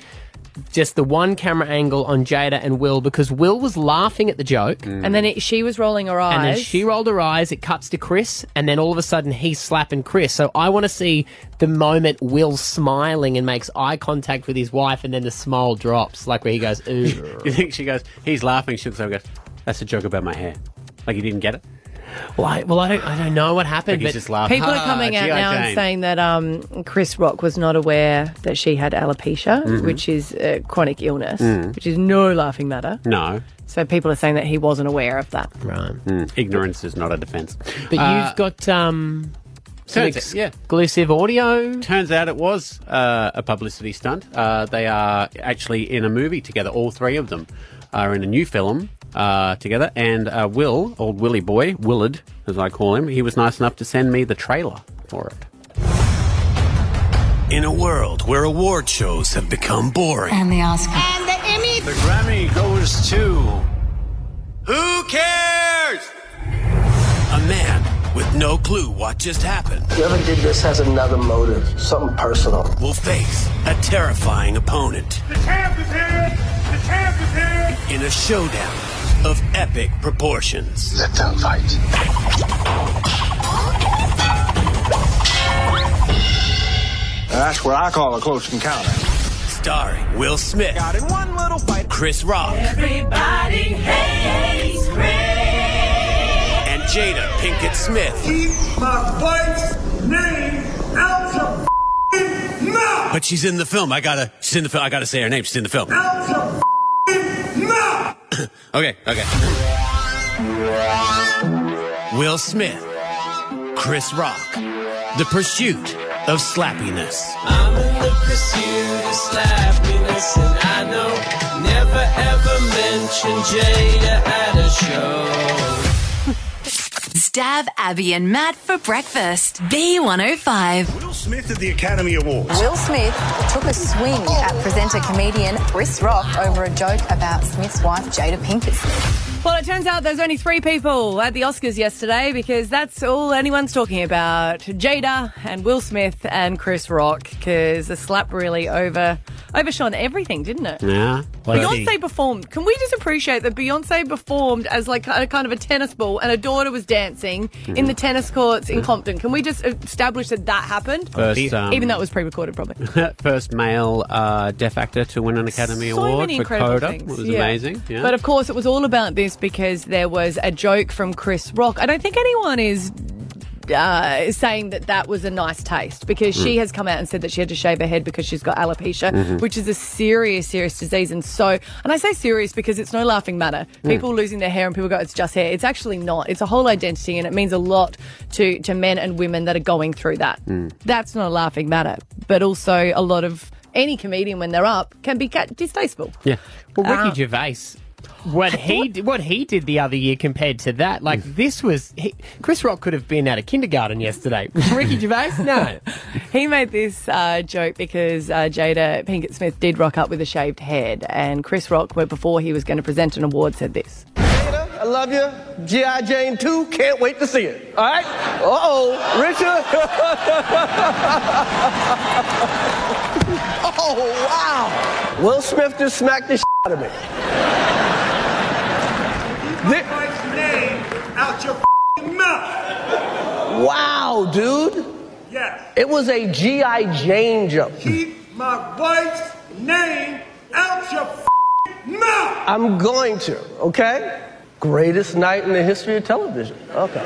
Just 0.72 0.96
the 0.96 1.04
one 1.04 1.36
camera 1.36 1.68
angle 1.68 2.06
on 2.06 2.24
Jada 2.24 2.60
and 2.64 2.80
Will 2.80 3.02
because 3.02 3.32
Will 3.32 3.60
was 3.60 3.76
laughing 3.76 4.30
at 4.30 4.38
the 4.38 4.44
joke. 4.44 4.80
Mm. 4.80 5.06
And 5.06 5.14
then 5.14 5.26
it, 5.26 5.42
she 5.42 5.64
was 5.64 5.78
rolling 5.78 6.08
her 6.08 6.20
eyes. 6.20 6.36
And 6.36 6.46
then 6.46 6.58
she 6.58 6.84
rolled 6.84 7.08
her 7.08 7.20
eyes. 7.20 7.52
It 7.52 7.62
cuts 7.62 7.90
to 7.90 7.98
Chris, 7.98 8.46
and 8.56 8.68
then 8.68 8.80
all 8.80 8.92
of 8.92 8.98
a 8.98 9.04
sudden 9.04 9.32
he's 9.32 9.60
slapping 9.60 10.04
Chris. 10.04 10.32
So 10.34 10.52
I 10.56 10.70
want 10.70 10.84
to 10.86 10.90
see 10.90 11.26
the 11.60 11.68
moment 11.68 12.22
Will 12.22 12.56
smiling 12.58 13.38
and 13.38 13.46
makes 13.46 13.70
eye 13.76 13.98
contact 13.98 14.48
with 14.48 14.56
his 14.56 14.72
wife, 14.72 15.04
and 15.04 15.14
then 15.14 15.24
the 15.24 15.32
smile 15.32 15.76
drops, 15.76 16.28
like 16.28 16.44
where 16.44 16.54
he 16.54 16.60
goes, 16.60 16.82
"Ooh." 16.88 17.40
You 17.46 17.52
think 17.52 17.74
she 17.74 17.86
goes? 17.86 18.04
He's 18.24 18.44
laughing. 18.44 18.78
She 18.78 18.90
looks 18.90 19.00
over 19.00 19.14
and 19.14 19.24
goes, 19.24 19.32
"That's 19.66 19.82
a 19.82 19.86
joke 19.86 20.04
about 20.06 20.24
my 20.24 20.36
hair." 20.36 20.56
Like 21.06 21.16
he 21.16 21.22
didn't 21.22 21.42
get 21.42 21.56
it. 21.56 21.64
Well, 22.38 22.48
I, 22.48 22.64
well, 22.64 22.80
I 22.80 22.88
don't, 22.90 23.04
I 23.04 23.18
don't 23.18 23.34
know 23.34 23.54
what 23.54 23.66
happened, 23.66 24.02
He's 24.02 24.10
but 24.10 24.14
just 24.14 24.30
laughing. 24.30 24.58
People 24.60 24.72
are 24.74 24.86
coming 24.86 25.16
out 25.16 25.26
G.I. 25.26 25.40
now 25.42 25.52
and 25.54 25.76
saying 25.76 26.02
that 26.02 26.20
um, 26.20 26.84
Chris 26.84 27.18
Rock 27.18 27.42
was 27.42 27.58
not 27.58 27.76
aware 27.76 28.34
that 28.44 28.58
she 28.58 28.76
had 28.76 28.94
alopecia, 28.94 29.64
Mm-hmm. 29.64 29.86
which 29.86 30.08
is 30.10 30.34
a 30.36 30.60
chronic 30.68 31.02
illness, 31.02 31.42
Mm. 31.42 31.76
which 31.76 31.88
is 31.88 31.98
no 31.98 32.34
laughing 32.34 32.68
matter. 32.68 33.00
No. 33.06 33.42
So 33.68 33.86
people 33.86 34.12
are 34.12 34.16
saying 34.16 34.36
that 34.36 34.46
he 34.46 34.58
wasn't 34.58 34.88
aware 34.90 35.18
of 35.18 35.30
that. 35.32 35.52
right. 35.64 35.92
Mm, 36.06 36.32
Ignorance 36.36 36.84
is 36.84 36.96
not 36.96 37.12
a 37.12 37.18
defence. 37.18 37.58
But 37.90 38.00
Uh, 38.00 38.26
you've 38.28 38.36
got 38.36 38.68
um, 38.70 39.32
some 39.86 40.04
turns- 40.12 40.34
yeah. 40.34 40.48
exclusive 40.48 41.10
audio. 41.12 41.74
Turns 41.80 42.12
out 42.12 42.28
it 42.28 42.36
was 42.36 42.80
uh, 42.88 43.32
a 43.34 43.42
publicity 43.44 43.92
stunt. 43.94 44.26
Uh, 44.36 44.66
they 44.66 44.88
are 44.88 45.30
actually 45.40 45.92
in 45.92 46.06
a 46.06 46.10
movie 46.10 46.42
together. 46.42 46.70
All 46.70 46.92
three 46.92 47.18
of 47.18 47.30
them 47.30 47.48
are 47.94 48.14
in 48.14 48.24
a 48.24 48.28
new 48.28 48.46
film 48.46 48.90
uh, 49.16 49.56
together. 49.56 49.92
And 49.96 50.28
uh, 50.28 50.48
Will, 50.52 50.94
old 51.00 51.20
Willy 51.20 51.40
boy, 51.40 51.76
Willard, 51.80 52.22
as 52.46 52.58
I 52.58 52.70
call 52.70 52.96
him, 52.96 53.08
he 53.08 53.22
was 53.24 53.36
nice 53.38 53.60
enough 53.60 53.76
to 53.78 53.86
send 53.86 54.12
me 54.12 54.24
the 54.24 54.36
trailer 54.36 54.82
for 55.08 55.28
it. 55.28 55.36
In 57.52 57.64
a 57.64 57.72
world 57.72 58.28
where 58.28 58.44
award 58.44 58.90
shows 58.90 59.34
have 59.34 59.50
become 59.50 59.92
boring, 59.92 60.34
And 60.34 60.52
the 60.52 60.62
Oscar. 60.62 60.94
And 60.94 61.28
the 61.28 61.38
Emmy, 61.48 61.80
the 61.82 61.92
Grammy 62.02 62.54
goes 62.56 63.08
to. 63.10 63.62
Who 64.66 65.04
cares? 65.10 66.02
A 67.32 67.40
man 67.48 67.84
with 68.16 68.34
no 68.36 68.58
clue 68.58 68.90
what 68.90 69.20
just 69.20 69.44
happened 69.44 69.86
Whoever 69.92 70.18
did 70.26 70.38
this 70.40 70.62
has 70.64 70.80
another 70.80 71.18
motive, 71.18 71.68
something 71.80 72.16
personal. 72.18 72.64
will 72.82 72.94
face 72.94 73.48
a 73.68 73.76
terrifying 73.84 74.56
opponent 74.58 75.22
The 75.28 75.36
champ 75.36 75.78
is 75.78 75.86
here! 75.92 76.30
The 76.72 76.88
champ 76.88 77.22
is 77.22 77.34
here! 77.90 77.96
in 77.98 78.02
a 78.06 78.10
showdown 78.10 78.76
of 79.26 79.42
epic 79.56 79.90
proportions. 80.02 80.98
Let 81.00 81.12
them 81.16 81.36
fight. 81.40 81.62
That's 87.30 87.66
what 87.66 87.76
I 87.76 87.90
call 87.92 88.16
a 88.16 88.22
close 88.22 88.54
encounter. 88.54 88.90
Starring 89.48 90.18
Will 90.18 90.38
Smith, 90.38 90.76
in 90.96 91.04
one 91.08 91.36
little 91.36 91.58
fight. 91.60 91.90
Chris 91.90 92.24
Rock, 92.24 92.56
Everybody 92.56 93.64
hates 93.64 94.88
Chris! 94.90 95.06
and 96.68 96.84
Jada 96.84 97.28
Pinkett 97.40 97.76
Smith. 97.76 98.14
Keep 98.24 98.80
my 98.80 99.22
wife's 99.22 99.76
name 100.04 100.64
out 100.98 101.34
your 101.34 101.66
f***ing 102.14 102.74
mouth! 102.74 103.12
But 103.12 103.26
she's 103.26 103.44
in 103.44 103.58
the 103.58 103.66
film. 103.66 103.92
I 103.92 104.02
gotta. 104.02 104.32
She's 104.40 104.56
in 104.56 104.64
the 104.64 104.70
film. 104.70 104.84
I 104.84 104.90
gotta 104.90 105.08
say 105.08 105.22
her 105.22 105.30
name. 105.30 105.44
She's 105.44 105.56
in 105.56 105.64
the 105.64 105.70
film. 105.70 105.90
Okay. 108.74 108.96
Okay. 109.08 109.24
Will 112.18 112.38
Smith, 112.38 112.84
Chris 113.76 114.14
Rock, 114.14 114.54
The 115.18 115.26
Pursuit 115.30 115.96
of 116.28 116.40
Slappiness. 116.40 117.32
I'm 117.44 117.74
in 117.76 117.94
the 118.02 118.10
pursuit 118.26 119.06
of 119.06 119.16
slappiness, 119.16 120.38
and 120.38 120.60
I 120.60 120.84
know 120.92 121.12
never 121.62 122.04
ever 122.32 122.56
mention 122.76 123.36
Jada 123.52 124.28
at 124.28 124.58
a 124.58 124.70
show. 124.70 125.85
Stav 127.36 127.68
Abby 127.76 128.14
and 128.14 128.32
Matt 128.32 128.56
for 128.56 128.78
breakfast. 128.78 129.58
B105. 129.64 131.04
Will 131.04 131.14
Smith 131.14 131.52
at 131.52 131.58
the 131.58 131.70
Academy 131.70 132.16
Awards. 132.16 132.48
Will 132.62 132.78
Smith 132.78 133.14
took 133.52 133.66
a 133.66 133.74
swing 133.74 134.22
at 134.38 134.54
presenter 134.62 135.02
comedian 135.02 135.58
Chris 135.58 136.02
Rock 136.02 136.38
over 136.38 136.64
a 136.64 136.70
joke 136.70 137.02
about 137.10 137.44
Smith's 137.44 137.84
wife 137.84 138.06
Jada 138.06 138.38
Pinkett 138.38 138.74
Smith. 138.74 139.44
Well, 139.44 139.58
it 139.58 139.66
turns 139.66 139.86
out 139.86 140.04
there's 140.04 140.22
only 140.22 140.38
three 140.38 140.62
people 140.62 141.20
at 141.20 141.34
the 141.34 141.42
Oscars 141.42 141.78
yesterday 141.78 142.32
because 142.32 142.70
that's 142.70 143.04
all 143.04 143.34
anyone's 143.34 143.74
talking 143.74 144.02
about. 144.02 144.62
Jada 144.62 145.34
and 145.44 145.66
Will 145.66 145.82
Smith 145.82 146.26
and 146.30 146.58
Chris 146.58 146.90
Rock 146.90 147.30
because 147.32 147.90
the 147.90 147.98
slap 147.98 148.32
really 148.32 148.70
over 148.70 149.20
overshone 149.54 149.94
everything, 149.94 150.44
didn't 150.44 150.68
it? 150.68 150.82
Yeah. 150.82 151.24
Beyonce 151.46 152.00
performed. 152.02 152.50
Can 152.50 152.66
we 152.66 152.76
just 152.80 152.94
appreciate 152.94 153.44
that 153.44 153.56
Beyonce 153.56 154.08
performed 154.08 154.68
as 154.68 154.88
like 154.88 155.08
a 155.08 155.28
kind 155.28 155.46
of 155.46 155.52
a 155.52 155.56
tennis 155.56 155.94
ball 155.94 156.20
and 156.20 156.32
a 156.32 156.38
daughter 156.38 156.72
was 156.72 156.86
dancing 156.86 157.50
in 157.68 157.86
the 157.86 157.94
tennis 157.94 158.32
courts 158.32 158.70
in 158.70 158.82
Compton? 158.82 159.18
Can 159.20 159.32
we 159.32 159.42
just 159.42 159.64
establish 159.66 160.30
that 160.30 160.46
that 160.46 160.64
happened? 160.64 161.10
First, 161.14 161.54
um, 161.54 161.74
Even 161.74 161.88
though 161.88 161.96
it 161.96 162.00
was 162.00 162.10
pre-recorded, 162.10 162.56
probably. 162.56 162.86
first 163.22 163.54
male 163.54 164.06
uh, 164.10 164.52
deaf 164.52 164.78
actor 164.78 165.06
to 165.06 165.22
win 165.22 165.38
an 165.38 165.48
Academy 165.48 165.92
so 165.92 166.04
Award 166.04 166.20
many 166.22 166.38
for 166.38 166.42
incredible 166.44 166.74
Coda. 166.80 166.88
things. 166.90 167.02
It 167.04 167.08
was 167.08 167.28
Yeah. 167.28 167.38
amazing. 167.40 167.84
Yeah. 167.90 168.02
But 168.02 168.14
of 168.14 168.24
course, 168.24 168.50
it 168.50 168.56
was 168.56 168.66
all 168.66 168.86
about 168.86 169.16
this 169.16 169.36
because 169.38 169.86
there 169.86 170.10
was 170.10 170.38
a 170.44 170.52
joke 170.52 170.92
from 170.92 171.14
Chris 171.14 171.52
Rock. 171.54 171.80
I 171.80 171.86
don't 171.86 172.02
think 172.02 172.18
anyone 172.18 172.60
is. 172.60 172.92
Uh, 173.72 174.32
saying 174.32 174.70
that 174.72 174.88
that 174.88 175.08
was 175.08 175.26
a 175.26 175.30
nice 175.32 175.64
taste 175.64 176.06
because 176.08 176.36
she 176.36 176.56
Mm. 176.56 176.60
has 176.60 176.72
come 176.72 176.88
out 176.88 176.98
and 177.00 177.08
said 177.10 177.22
that 177.22 177.32
she 177.32 177.42
had 177.42 177.50
to 177.50 177.56
shave 177.56 177.80
her 177.80 177.88
head 177.88 178.04
because 178.04 178.26
she's 178.26 178.44
got 178.44 178.58
alopecia, 178.58 179.12
Mhm. 179.12 179.42
which 179.42 179.58
is 179.58 179.68
a 179.68 179.74
serious, 179.74 180.48
serious 180.48 180.78
disease. 180.80 181.12
And 181.12 181.24
so, 181.26 181.58
and 181.84 181.92
I 181.94 181.98
say 181.98 182.14
serious 182.14 182.54
because 182.54 182.80
it's 182.80 182.94
no 182.94 183.04
laughing 183.04 183.38
matter. 183.38 183.66
Mm. 183.84 183.90
People 183.90 184.14
losing 184.14 184.40
their 184.40 184.50
hair 184.50 184.66
and 184.68 184.76
people 184.76 184.90
go, 184.90 184.98
it's 184.98 185.14
just 185.14 185.34
hair. 185.36 185.52
It's 185.52 185.64
actually 185.64 185.98
not. 185.98 186.30
It's 186.30 186.42
a 186.42 186.46
whole 186.46 186.68
identity 186.68 187.18
and 187.18 187.26
it 187.26 187.34
means 187.34 187.52
a 187.54 187.58
lot 187.58 187.98
to, 188.34 188.60
to 188.60 188.74
men 188.74 188.98
and 188.98 189.18
women 189.18 189.46
that 189.46 189.56
are 189.56 189.60
going 189.74 189.94
through 189.94 190.18
that. 190.18 190.40
Mm. 190.48 190.72
That's 190.86 191.16
not 191.16 191.26
a 191.28 191.30
laughing 191.30 191.68
matter. 191.70 191.98
But 192.28 192.44
also, 192.44 192.92
a 192.96 193.02
lot 193.02 193.24
of 193.24 193.52
any 193.74 193.98
comedian 193.98 194.40
when 194.40 194.52
they're 194.52 194.66
up 194.66 194.96
can 195.04 195.18
be 195.18 195.28
distasteful. 195.56 196.12
yeah. 196.24 196.36
Well, 196.78 196.86
Ricky 196.90 197.10
Uh, 197.10 197.14
Gervais, 197.28 197.56
what 198.26 198.54
he 198.54 198.88
did, 198.88 199.06
what 199.06 199.22
he 199.22 199.46
did 199.46 199.66
the 199.66 199.80
other 199.80 199.96
year 199.96 200.16
compared 200.16 200.60
to 200.60 200.74
that, 200.74 201.04
like 201.04 201.24
this 201.24 201.64
was 201.64 201.94
he, 201.98 202.14
Chris 202.42 202.64
Rock 202.64 202.82
could 202.82 202.94
have 202.94 203.08
been 203.08 203.28
out 203.28 203.38
of 203.38 203.46
kindergarten 203.46 204.00
yesterday. 204.00 204.50
Ricky 204.74 205.00
Gervais, 205.00 205.32
no. 205.44 205.80
He 206.32 206.48
made 206.48 206.72
this 206.72 207.08
uh, 207.08 207.42
joke 207.44 207.76
because 207.76 208.30
uh, 208.30 208.46
Jada 208.46 209.06
Pinkett 209.06 209.34
Smith 209.34 209.60
did 209.60 209.78
rock 209.78 209.98
up 209.98 210.10
with 210.10 210.22
a 210.22 210.26
shaved 210.26 210.60
head, 210.60 211.06
and 211.10 211.44
Chris 211.44 211.70
Rock, 211.72 211.94
before 211.94 212.42
he 212.42 212.54
was 212.54 212.64
going 212.64 212.78
to 212.78 212.84
present 212.84 213.18
an 213.18 213.24
award, 213.24 213.56
said 213.56 213.74
this. 213.74 214.06
I 214.18 214.84
love 214.84 215.12
you. 215.12 215.32
G.I. 215.66 216.02
Jane 216.02 216.38
2, 216.38 216.66
can't 216.68 217.00
wait 217.00 217.18
to 217.20 217.26
see 217.26 217.46
it. 217.46 217.76
All 217.76 217.86
right? 217.86 218.06
Uh-oh, 218.06 219.22
Richard. 219.22 219.64
oh, 223.80 223.96
wow. 224.30 225.24
Will 225.24 225.42
Smith 225.42 225.76
just 225.80 225.98
smacked 225.98 226.28
the 226.28 226.38
shit 226.38 226.46
out 226.66 226.74
of 226.74 226.80
me. 226.82 227.75
My 229.66 229.82
wife's 229.82 230.24
name 230.36 230.78
out 231.18 231.44
your 231.44 231.56
f***ing 231.56 232.16
mouth! 232.16 233.66
Wow, 233.66 234.30
dude. 234.32 234.86
Yes. 235.32 235.74
It 235.76 235.90
was 235.90 236.08
a 236.08 236.32
G.I. 236.32 236.94
Jane 237.04 237.50
joke. 237.50 237.76
Keep 237.80 238.36
my 238.36 238.78
wife's 238.78 239.36
name 239.58 240.22
out 240.54 240.92
your 240.92 241.02
f***ing 241.02 242.00
mouth! 242.00 242.44
I'm 242.46 242.78
going 242.78 243.18
to, 243.20 243.40
okay? 243.58 244.22
Greatest 244.60 245.16
night 245.16 245.46
in 245.46 245.54
the 245.54 245.64
history 245.64 245.96
of 245.96 246.06
television. 246.06 246.58
Okay. 246.70 247.04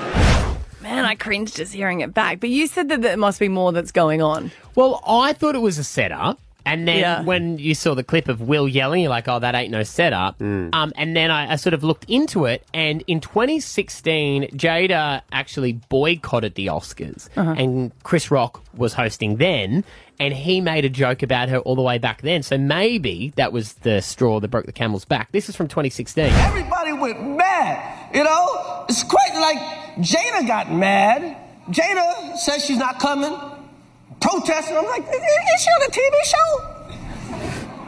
Man, 0.81 1.05
I 1.05 1.15
cringed 1.15 1.55
just 1.55 1.73
hearing 1.73 2.01
it 2.01 2.13
back. 2.13 2.41
But 2.41 2.49
you 2.49 2.67
said 2.67 2.89
that 2.89 3.01
there 3.01 3.15
must 3.15 3.39
be 3.39 3.47
more 3.47 3.71
that's 3.71 3.93
going 3.93 4.21
on. 4.21 4.51
Well, 4.75 5.01
I 5.07 5.31
thought 5.31 5.55
it 5.55 5.59
was 5.59 5.77
a 5.77 5.83
setup. 5.85 6.41
And 6.71 6.88
then 6.88 6.99
Yeah. 6.99 7.21
when 7.23 7.57
you 7.57 7.73
saw 7.75 7.95
the 7.95 8.03
clip 8.03 8.27
of 8.27 8.41
Will 8.41 8.67
yelling, 8.67 9.01
you're 9.01 9.09
like, 9.09 9.27
oh, 9.27 9.39
that 9.39 9.55
ain't 9.55 9.71
no 9.71 9.83
setup. 9.83 10.39
Um, 10.41 10.71
and 10.95 11.15
then 11.15 11.31
I, 11.31 11.53
I 11.53 11.55
sort 11.55 11.73
of 11.73 11.83
looked 11.83 12.05
into 12.07 12.45
it. 12.45 12.65
And 12.73 13.03
in 13.07 13.19
2016, 13.21 14.49
Jada 14.49 15.21
actually 15.31 15.73
boycotted 15.73 16.55
the 16.55 16.67
Oscars. 16.67 17.29
Uh-huh. 17.35 17.51
And 17.57 17.91
Chris 18.03 18.31
Rock 18.31 18.63
was 18.75 18.93
hosting 18.93 19.38
then. 19.38 19.83
And 20.19 20.33
he 20.33 20.59
made 20.59 20.83
a 20.83 20.89
joke 20.89 21.23
about 21.23 21.47
her 21.49 21.59
all 21.59 21.75
the 21.75 21.81
way 21.81 21.97
back 21.97 22.21
then. 22.23 22.43
So 22.43 22.57
maybe 22.57 23.31
that 23.38 23.53
was 23.53 23.73
the 23.75 24.01
straw 24.01 24.39
that 24.41 24.49
broke 24.49 24.65
the 24.65 24.73
camel's 24.73 25.05
back. 25.05 25.31
This 25.31 25.47
is 25.47 25.55
from 25.55 25.67
2016. 25.69 26.25
Everybody 26.25 26.91
went 26.93 27.38
mad. 27.38 28.13
You 28.13 28.23
know, 28.25 28.85
it's 28.89 29.03
quite 29.03 29.29
Like, 29.39 29.57
Jada 29.99 30.45
got 30.45 30.73
mad. 30.73 31.38
Jada 31.69 32.35
says 32.38 32.65
she's 32.65 32.77
not 32.79 32.99
coming, 32.99 33.31
protesting. 34.19 34.77
I'm 34.77 34.85
like, 34.85 35.03
is 35.03 35.61
she 35.61 35.69
on 35.69 35.81
a 35.83 35.91
TV 35.91 36.23
show? 36.25 36.75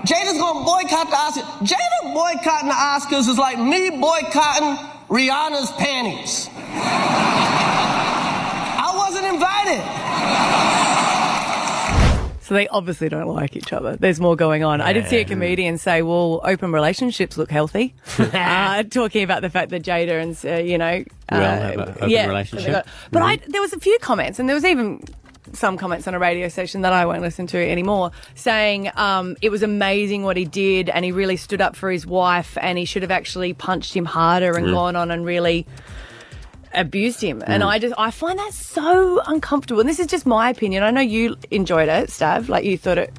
Jada's 0.03 0.37
gonna 0.37 0.65
boycott 0.65 1.09
the 1.09 1.15
Oscars. 1.15 1.45
Jada 1.67 2.13
boycotting 2.13 2.69
the 2.69 2.75
Oscars 2.75 3.27
is 3.29 3.37
like 3.37 3.59
me 3.59 3.89
boycotting 3.91 4.77
Rihanna's 5.09 5.71
panties. 5.73 6.49
I 8.83 8.93
wasn't 8.95 9.25
invited. 9.27 9.81
So 12.43 12.55
they 12.55 12.67
obviously 12.67 13.07
don't 13.07 13.27
like 13.27 13.55
each 13.55 13.71
other. 13.71 13.95
There's 13.95 14.19
more 14.19 14.35
going 14.35 14.63
on. 14.63 14.81
I 14.81 14.91
did 14.91 15.07
see 15.07 15.17
a 15.19 15.25
comedian 15.25 15.77
say, 15.77 16.01
well, 16.01 16.41
open 16.43 16.73
relationships 16.73 17.37
look 17.37 17.49
healthy. 17.49 17.93
uh, 18.17 18.83
talking 18.83 19.23
about 19.23 19.41
the 19.41 19.49
fact 19.49 19.69
that 19.69 19.83
Jada 19.83 20.21
and, 20.21 20.37
uh, 20.45 20.55
you 20.61 20.77
know. 20.77 20.97
We 21.31 21.37
all 21.37 21.41
uh, 21.41 21.45
have 21.59 21.75
a 21.79 21.95
open 21.95 22.09
yeah, 22.09 22.27
relationship. 22.27 22.65
they 22.67 22.71
got- 22.73 22.87
But 23.11 23.21
I, 23.21 23.37
there 23.47 23.61
was 23.61 23.71
a 23.71 23.79
few 23.79 23.97
comments, 24.01 24.37
and 24.37 24.49
there 24.49 24.55
was 24.55 24.65
even 24.65 25.01
some 25.53 25.77
comments 25.77 26.07
on 26.07 26.13
a 26.13 26.19
radio 26.19 26.47
station 26.49 26.81
that 26.81 26.93
I 26.93 27.05
won't 27.05 27.21
listen 27.21 27.47
to 27.47 27.57
anymore, 27.57 28.11
saying 28.35 28.91
um, 28.95 29.35
it 29.41 29.49
was 29.49 29.63
amazing 29.63 30.23
what 30.23 30.37
he 30.37 30.45
did, 30.45 30.89
and 30.89 31.03
he 31.03 31.11
really 31.11 31.37
stood 31.37 31.61
up 31.61 31.75
for 31.75 31.89
his 31.91 32.05
wife, 32.05 32.57
and 32.61 32.77
he 32.77 32.85
should 32.85 33.01
have 33.01 33.11
actually 33.11 33.53
punched 33.53 33.93
him 33.95 34.05
harder 34.05 34.55
and 34.55 34.67
Mm. 34.67 34.73
gone 34.73 34.95
on 34.95 35.11
and 35.11 35.25
really 35.25 35.65
abused 36.73 37.21
him, 37.21 37.43
and 37.45 37.63
I 37.63 37.79
just 37.79 37.93
I 37.97 38.11
find 38.11 38.39
that 38.39 38.53
so 38.53 39.21
uncomfortable. 39.27 39.81
And 39.81 39.89
this 39.89 39.99
is 39.99 40.07
just 40.07 40.25
my 40.25 40.49
opinion. 40.49 40.83
I 40.83 40.91
know 40.91 41.01
you 41.01 41.35
enjoyed 41.49 41.89
it, 41.89 42.09
Stav. 42.09 42.47
Like 42.47 42.63
you 42.63 42.77
thought 42.77 42.97
it, 42.97 43.11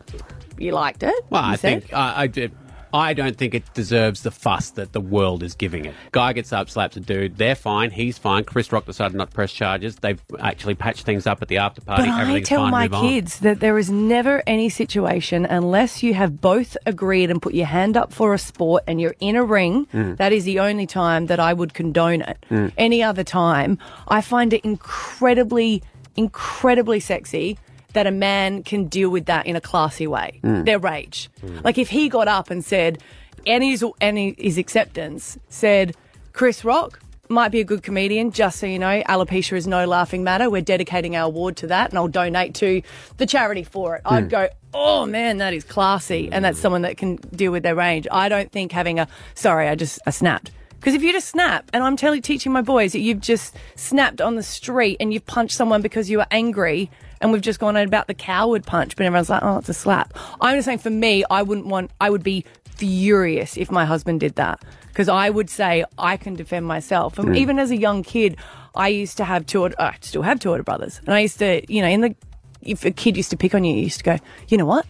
you 0.58 0.72
liked 0.72 1.02
it. 1.02 1.14
Well, 1.28 1.42
I 1.42 1.56
said. 1.56 1.82
think 1.82 1.92
I, 1.92 2.22
I 2.22 2.26
did. 2.28 2.52
I 2.94 3.14
don't 3.14 3.36
think 3.36 3.54
it 3.54 3.64
deserves 3.74 4.22
the 4.22 4.30
fuss 4.30 4.70
that 4.70 4.92
the 4.92 5.00
world 5.00 5.42
is 5.42 5.54
giving 5.54 5.86
it. 5.86 5.94
Guy 6.12 6.32
gets 6.32 6.52
up, 6.52 6.68
slaps 6.68 6.96
a 6.96 7.00
dude. 7.00 7.38
They're 7.38 7.54
fine. 7.54 7.90
He's 7.90 8.18
fine. 8.18 8.44
Chris 8.44 8.70
Rock 8.70 8.84
decided 8.84 9.16
not 9.16 9.30
to 9.30 9.34
press 9.34 9.52
charges. 9.52 9.96
They've 9.96 10.20
actually 10.38 10.74
patched 10.74 11.06
things 11.06 11.26
up 11.26 11.40
at 11.42 11.48
the 11.48 11.58
after 11.58 11.80
party. 11.80 12.04
But 12.04 12.10
I 12.10 12.40
tell 12.40 12.60
fine. 12.60 12.70
my 12.70 12.84
move 12.84 12.94
on. 12.94 13.08
kids 13.08 13.40
that 13.40 13.60
there 13.60 13.78
is 13.78 13.90
never 13.90 14.42
any 14.46 14.68
situation 14.68 15.46
unless 15.46 16.02
you 16.02 16.14
have 16.14 16.40
both 16.40 16.76
agreed 16.84 17.30
and 17.30 17.40
put 17.40 17.54
your 17.54 17.66
hand 17.66 17.96
up 17.96 18.12
for 18.12 18.34
a 18.34 18.38
sport 18.38 18.84
and 18.86 19.00
you're 19.00 19.16
in 19.20 19.36
a 19.36 19.44
ring. 19.44 19.86
Mm. 19.86 20.16
That 20.18 20.32
is 20.32 20.44
the 20.44 20.60
only 20.60 20.86
time 20.86 21.26
that 21.26 21.40
I 21.40 21.52
would 21.52 21.74
condone 21.74 22.22
it. 22.22 22.44
Mm. 22.50 22.72
Any 22.76 23.02
other 23.02 23.24
time, 23.24 23.78
I 24.08 24.20
find 24.20 24.52
it 24.52 24.64
incredibly, 24.64 25.82
incredibly 26.16 27.00
sexy 27.00 27.58
that 27.92 28.06
a 28.06 28.10
man 28.10 28.62
can 28.62 28.86
deal 28.88 29.10
with 29.10 29.26
that 29.26 29.46
in 29.46 29.56
a 29.56 29.60
classy 29.60 30.06
way. 30.06 30.40
Mm. 30.42 30.64
Their 30.64 30.78
rage. 30.78 31.30
Mm. 31.44 31.62
Like 31.64 31.78
if 31.78 31.88
he 31.90 32.08
got 32.08 32.28
up 32.28 32.50
and 32.50 32.64
said, 32.64 32.98
and 33.46 33.62
his, 33.62 33.84
and 34.00 34.16
his 34.38 34.56
acceptance 34.58 35.38
said, 35.48 35.94
Chris 36.32 36.64
Rock 36.64 37.00
might 37.28 37.50
be 37.50 37.60
a 37.60 37.64
good 37.64 37.82
comedian, 37.82 38.30
just 38.30 38.58
so 38.58 38.66
you 38.66 38.78
know, 38.78 39.02
alopecia 39.08 39.56
is 39.56 39.66
no 39.66 39.86
laughing 39.86 40.22
matter. 40.22 40.50
We're 40.50 40.62
dedicating 40.62 41.16
our 41.16 41.26
award 41.26 41.56
to 41.58 41.66
that 41.68 41.90
and 41.90 41.98
I'll 41.98 42.08
donate 42.08 42.54
to 42.56 42.82
the 43.16 43.26
charity 43.26 43.62
for 43.64 43.96
it. 43.96 44.02
I'd 44.04 44.24
Mm. 44.26 44.30
go, 44.30 44.48
oh 44.74 45.06
man, 45.06 45.38
that 45.38 45.52
is 45.54 45.64
classy. 45.64 46.28
And 46.32 46.44
that's 46.44 46.58
someone 46.58 46.82
that 46.82 46.96
can 46.96 47.16
deal 47.16 47.52
with 47.52 47.62
their 47.62 47.74
rage. 47.74 48.06
I 48.10 48.28
don't 48.28 48.50
think 48.52 48.72
having 48.72 48.98
a, 48.98 49.08
sorry, 49.34 49.68
I 49.68 49.74
just, 49.74 49.98
I 50.06 50.10
snapped. 50.10 50.50
Because 50.82 50.94
if 50.94 51.02
you 51.04 51.12
just 51.12 51.28
snap, 51.28 51.70
and 51.72 51.84
I'm 51.84 51.96
telling, 51.96 52.22
teaching 52.22 52.50
my 52.50 52.60
boys 52.60 52.90
that 52.90 52.98
you've 52.98 53.20
just 53.20 53.54
snapped 53.76 54.20
on 54.20 54.34
the 54.34 54.42
street 54.42 54.96
and 54.98 55.14
you've 55.14 55.24
punched 55.26 55.54
someone 55.56 55.80
because 55.80 56.10
you 56.10 56.18
were 56.18 56.26
angry, 56.32 56.90
and 57.20 57.32
we've 57.32 57.40
just 57.40 57.60
gone 57.60 57.76
on 57.76 57.86
about 57.86 58.08
the 58.08 58.14
coward 58.14 58.66
punch, 58.66 58.96
but 58.96 59.06
everyone's 59.06 59.30
like, 59.30 59.44
oh, 59.44 59.58
it's 59.58 59.68
a 59.68 59.74
slap. 59.74 60.12
I'm 60.40 60.56
just 60.56 60.64
saying, 60.64 60.78
for 60.78 60.90
me, 60.90 61.22
I 61.30 61.42
wouldn't 61.42 61.68
want, 61.68 61.92
I 62.00 62.10
would 62.10 62.24
be 62.24 62.44
furious 62.64 63.56
if 63.56 63.70
my 63.70 63.84
husband 63.84 64.18
did 64.18 64.34
that. 64.34 64.60
Because 64.88 65.08
I 65.08 65.30
would 65.30 65.48
say, 65.48 65.84
I 65.98 66.16
can 66.16 66.34
defend 66.34 66.66
myself. 66.66 67.16
And 67.16 67.28
Mm. 67.28 67.36
even 67.36 67.58
as 67.60 67.70
a 67.70 67.76
young 67.76 68.02
kid, 68.02 68.36
I 68.74 68.88
used 68.88 69.16
to 69.18 69.24
have 69.24 69.46
two, 69.46 69.60
older- 69.62 69.80
I 69.80 69.94
still 70.00 70.22
have 70.22 70.40
two 70.40 70.50
older 70.50 70.64
brothers. 70.64 71.00
And 71.06 71.14
I 71.14 71.20
used 71.20 71.38
to, 71.38 71.62
you 71.72 71.80
know, 71.80 71.88
in 71.88 72.00
the, 72.00 72.16
if 72.60 72.84
a 72.84 72.90
kid 72.90 73.16
used 73.16 73.30
to 73.30 73.36
pick 73.36 73.54
on 73.54 73.62
you, 73.62 73.72
you 73.76 73.84
used 73.84 73.98
to 73.98 74.04
go, 74.04 74.18
you 74.48 74.58
know 74.58 74.66
what? 74.66 74.84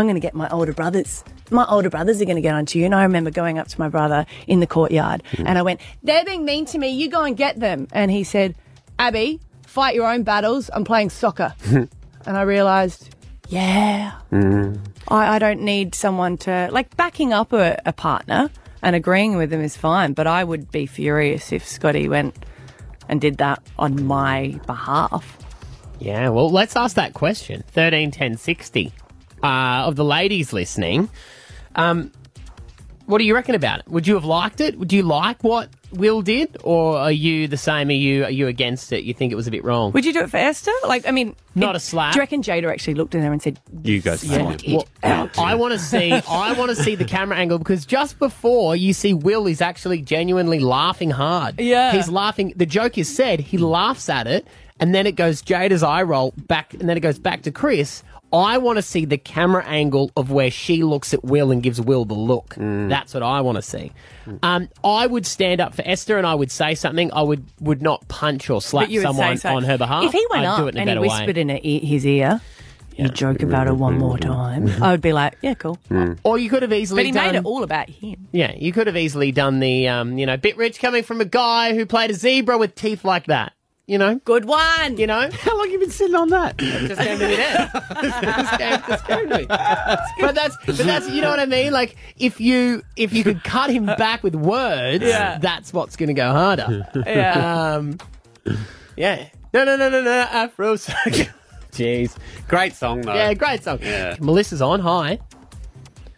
I'm 0.00 0.06
going 0.06 0.14
to 0.14 0.20
get 0.20 0.34
my 0.34 0.48
older 0.48 0.72
brothers. 0.72 1.22
My 1.50 1.66
older 1.66 1.90
brothers 1.90 2.22
are 2.22 2.24
going 2.24 2.36
to 2.36 2.42
get 2.42 2.54
onto 2.54 2.78
you. 2.78 2.86
And 2.86 2.94
I 2.94 3.02
remember 3.02 3.30
going 3.30 3.58
up 3.58 3.68
to 3.68 3.78
my 3.78 3.88
brother 3.88 4.24
in 4.46 4.60
the 4.60 4.66
courtyard 4.66 5.22
hmm. 5.32 5.46
and 5.46 5.58
I 5.58 5.62
went, 5.62 5.80
they're 6.02 6.24
being 6.24 6.44
mean 6.44 6.64
to 6.66 6.78
me. 6.78 6.88
You 6.88 7.10
go 7.10 7.22
and 7.22 7.36
get 7.36 7.60
them. 7.60 7.86
And 7.92 8.10
he 8.10 8.24
said, 8.24 8.56
Abby, 8.98 9.40
fight 9.66 9.94
your 9.94 10.10
own 10.10 10.22
battles. 10.22 10.70
I'm 10.72 10.84
playing 10.84 11.10
soccer. 11.10 11.54
and 11.66 11.88
I 12.26 12.42
realised, 12.42 13.14
yeah, 13.48 14.12
hmm. 14.30 14.76
I, 15.08 15.36
I 15.36 15.38
don't 15.38 15.60
need 15.60 15.94
someone 15.94 16.38
to, 16.38 16.68
like, 16.72 16.96
backing 16.96 17.32
up 17.32 17.52
a, 17.52 17.80
a 17.84 17.92
partner 17.92 18.50
and 18.82 18.96
agreeing 18.96 19.36
with 19.36 19.50
them 19.50 19.60
is 19.60 19.76
fine. 19.76 20.14
But 20.14 20.26
I 20.26 20.44
would 20.44 20.70
be 20.70 20.86
furious 20.86 21.52
if 21.52 21.66
Scotty 21.66 22.08
went 22.08 22.34
and 23.08 23.20
did 23.20 23.38
that 23.38 23.62
on 23.78 24.04
my 24.04 24.58
behalf. 24.66 25.36
Yeah, 25.98 26.30
well, 26.30 26.50
let's 26.50 26.76
ask 26.76 26.96
that 26.96 27.12
question. 27.12 27.64
13 27.68 28.10
10 28.10 28.38
60 28.38 28.92
uh, 29.42 29.86
of 29.86 29.96
the 29.96 30.04
ladies 30.04 30.52
listening. 30.52 31.08
Um, 31.74 32.12
what 33.06 33.18
do 33.18 33.24
you 33.24 33.34
reckon 33.34 33.56
about 33.56 33.80
it? 33.80 33.88
Would 33.88 34.06
you 34.06 34.14
have 34.14 34.24
liked 34.24 34.60
it? 34.60 34.78
Would 34.78 34.92
you 34.92 35.02
like 35.02 35.42
what 35.42 35.68
Will 35.92 36.22
did? 36.22 36.56
Or 36.62 36.96
are 36.96 37.10
you 37.10 37.48
the 37.48 37.56
same? 37.56 37.88
Are 37.88 37.92
you, 37.92 38.22
are 38.24 38.30
you 38.30 38.46
against 38.46 38.92
it? 38.92 39.02
You 39.02 39.12
think 39.14 39.32
it 39.32 39.34
was 39.34 39.48
a 39.48 39.50
bit 39.50 39.64
wrong? 39.64 39.90
Would 39.90 40.04
you 40.04 40.12
do 40.12 40.20
it 40.20 40.30
for 40.30 40.36
Esther? 40.36 40.70
Like, 40.86 41.08
I 41.08 41.10
mean, 41.10 41.34
Not 41.56 41.74
it- 41.74 41.78
a 41.78 41.80
slap. 41.80 42.12
Do 42.12 42.18
you 42.18 42.22
reckon 42.22 42.40
Jada 42.42 42.70
actually 42.70 42.94
looked 42.94 43.16
in 43.16 43.20
there 43.22 43.32
and 43.32 43.42
said, 43.42 43.58
You 43.82 44.00
go. 44.00 44.14
Yeah. 44.22 44.56
Well, 44.68 45.28
I 45.36 45.56
want 45.56 45.72
to 45.72 45.80
see. 45.80 46.12
I 46.12 46.52
want 46.52 46.70
to 46.70 46.76
see 46.76 46.94
the 46.94 47.04
camera 47.04 47.36
angle 47.36 47.58
because 47.58 47.84
just 47.84 48.20
before 48.20 48.76
you 48.76 48.92
see 48.92 49.12
Will 49.12 49.48
is 49.48 49.60
actually 49.60 50.02
genuinely 50.02 50.60
laughing 50.60 51.10
hard. 51.10 51.60
Yeah. 51.60 51.90
he's 51.90 52.08
laughing. 52.08 52.52
The 52.54 52.66
joke 52.66 52.96
is 52.96 53.12
said. 53.12 53.40
He 53.40 53.58
laughs 53.58 54.08
at 54.08 54.28
it, 54.28 54.46
and 54.78 54.94
then 54.94 55.08
it 55.08 55.16
goes 55.16 55.42
Jada's 55.42 55.82
eye 55.82 56.02
roll 56.02 56.32
back, 56.46 56.74
and 56.74 56.88
then 56.88 56.96
it 56.96 57.00
goes 57.00 57.18
back 57.18 57.42
to 57.42 57.50
Chris. 57.50 58.04
I 58.32 58.58
want 58.58 58.76
to 58.76 58.82
see 58.82 59.04
the 59.04 59.18
camera 59.18 59.64
angle 59.66 60.10
of 60.16 60.30
where 60.30 60.50
she 60.50 60.82
looks 60.84 61.12
at 61.14 61.24
Will 61.24 61.50
and 61.50 61.62
gives 61.62 61.80
Will 61.80 62.04
the 62.04 62.14
look. 62.14 62.54
That's 62.56 63.12
what 63.14 63.22
I 63.22 63.40
want 63.40 63.56
to 63.56 63.62
see. 63.62 63.92
Um, 64.42 64.68
I 64.84 65.06
would 65.06 65.26
stand 65.26 65.60
up 65.60 65.74
for 65.74 65.82
Esther 65.84 66.16
and 66.18 66.26
I 66.26 66.34
would 66.34 66.50
say 66.50 66.74
something. 66.74 67.12
I 67.12 67.22
would 67.22 67.44
would 67.60 67.82
not 67.82 68.06
punch 68.08 68.48
or 68.50 68.62
slap 68.62 68.84
But 68.84 68.90
you 68.90 69.00
would 69.00 69.06
someone 69.06 69.36
so. 69.38 69.48
on 69.54 69.64
her 69.64 69.76
behalf. 69.78 70.04
If 70.04 70.12
he 70.12 70.26
went 70.30 70.42
I'd 70.44 70.48
up 70.48 70.58
do 70.60 70.66
it 70.68 70.76
in 70.76 70.78
a 70.78 70.80
and 70.80 70.88
he 70.90 70.94
better 70.94 71.00
whispered 71.00 71.36
way. 71.36 71.40
in 71.42 71.48
her 71.48 71.58
e- 71.62 71.84
his 71.86 72.06
ear, 72.06 72.40
you 72.96 73.08
joke 73.08 73.42
about 73.42 73.66
her 73.66 73.74
one 73.74 73.98
more 73.98 74.18
time, 74.18 74.68
I 74.82 74.90
would 74.90 75.00
be 75.00 75.12
like, 75.14 75.38
yeah, 75.42 75.54
cool. 75.54 75.78
Or 76.22 76.38
you 76.38 76.50
could 76.50 76.62
have 76.62 76.72
easily 76.72 77.00
But 77.00 77.06
he 77.06 77.12
done, 77.12 77.26
made 77.32 77.38
it 77.38 77.44
all 77.44 77.62
about 77.64 77.88
him. 77.88 78.28
Yeah, 78.30 78.52
you 78.54 78.72
could 78.72 78.86
have 78.88 78.96
easily 78.96 79.32
done 79.32 79.58
the, 79.60 79.88
um, 79.88 80.18
you 80.18 80.26
know, 80.26 80.36
bit 80.36 80.56
rich 80.58 80.78
coming 80.80 81.02
from 81.02 81.20
a 81.20 81.24
guy 81.24 81.74
who 81.74 81.86
played 81.86 82.10
a 82.10 82.14
zebra 82.14 82.58
with 82.58 82.74
teeth 82.74 83.04
like 83.04 83.24
that. 83.26 83.54
You 83.90 83.98
know, 83.98 84.14
good 84.24 84.44
one. 84.44 84.98
You 84.98 85.08
know, 85.08 85.28
how 85.32 85.58
long 85.58 85.68
you 85.68 85.80
been 85.80 85.90
sitting 85.90 86.14
on 86.14 86.28
that? 86.28 86.56
just 86.58 87.00
came 87.00 87.18
to 87.18 87.26
me 87.26 87.34
then. 87.34 87.70
This 88.00 88.50
came- 88.56 88.82
this 88.86 89.38
me. 89.40 89.46
But 89.48 90.34
that's, 90.36 90.56
but 90.64 90.76
that's, 90.76 91.10
you 91.10 91.20
know 91.20 91.30
what 91.30 91.40
I 91.40 91.46
mean. 91.46 91.72
Like 91.72 91.96
if 92.16 92.40
you 92.40 92.84
if 92.96 93.12
you 93.12 93.24
could 93.24 93.42
cut 93.42 93.68
him 93.68 93.86
back 93.86 94.22
with 94.22 94.36
words, 94.36 95.02
Yeah. 95.02 95.38
that's 95.38 95.72
what's 95.72 95.96
going 95.96 96.06
to 96.06 96.14
go 96.14 96.30
harder. 96.30 96.86
Yeah. 97.04 97.72
Um, 97.74 97.98
yeah. 98.96 99.26
No, 99.52 99.64
no, 99.64 99.74
no, 99.74 99.88
no, 99.88 100.00
no. 100.02 100.10
Afro. 100.30 100.74
Jeez, 101.72 102.16
great 102.46 102.74
song 102.76 103.00
though. 103.00 103.14
Yeah, 103.14 103.34
great 103.34 103.64
song. 103.64 103.80
Yeah. 103.82 104.14
Melissa's 104.20 104.62
on. 104.62 104.78
Hi. 104.78 105.18